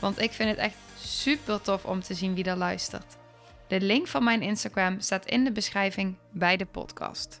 Want 0.00 0.20
ik 0.20 0.32
vind 0.32 0.48
het 0.48 0.58
echt 0.58 0.76
super 0.98 1.60
tof 1.60 1.84
om 1.84 2.02
te 2.02 2.14
zien 2.14 2.34
wie 2.34 2.44
er 2.44 2.56
luistert. 2.56 3.16
De 3.66 3.80
link 3.80 4.06
van 4.06 4.24
mijn 4.24 4.42
Instagram 4.42 5.00
staat 5.00 5.26
in 5.26 5.44
de 5.44 5.52
beschrijving 5.52 6.16
bij 6.30 6.56
de 6.56 6.66
podcast. 6.66 7.40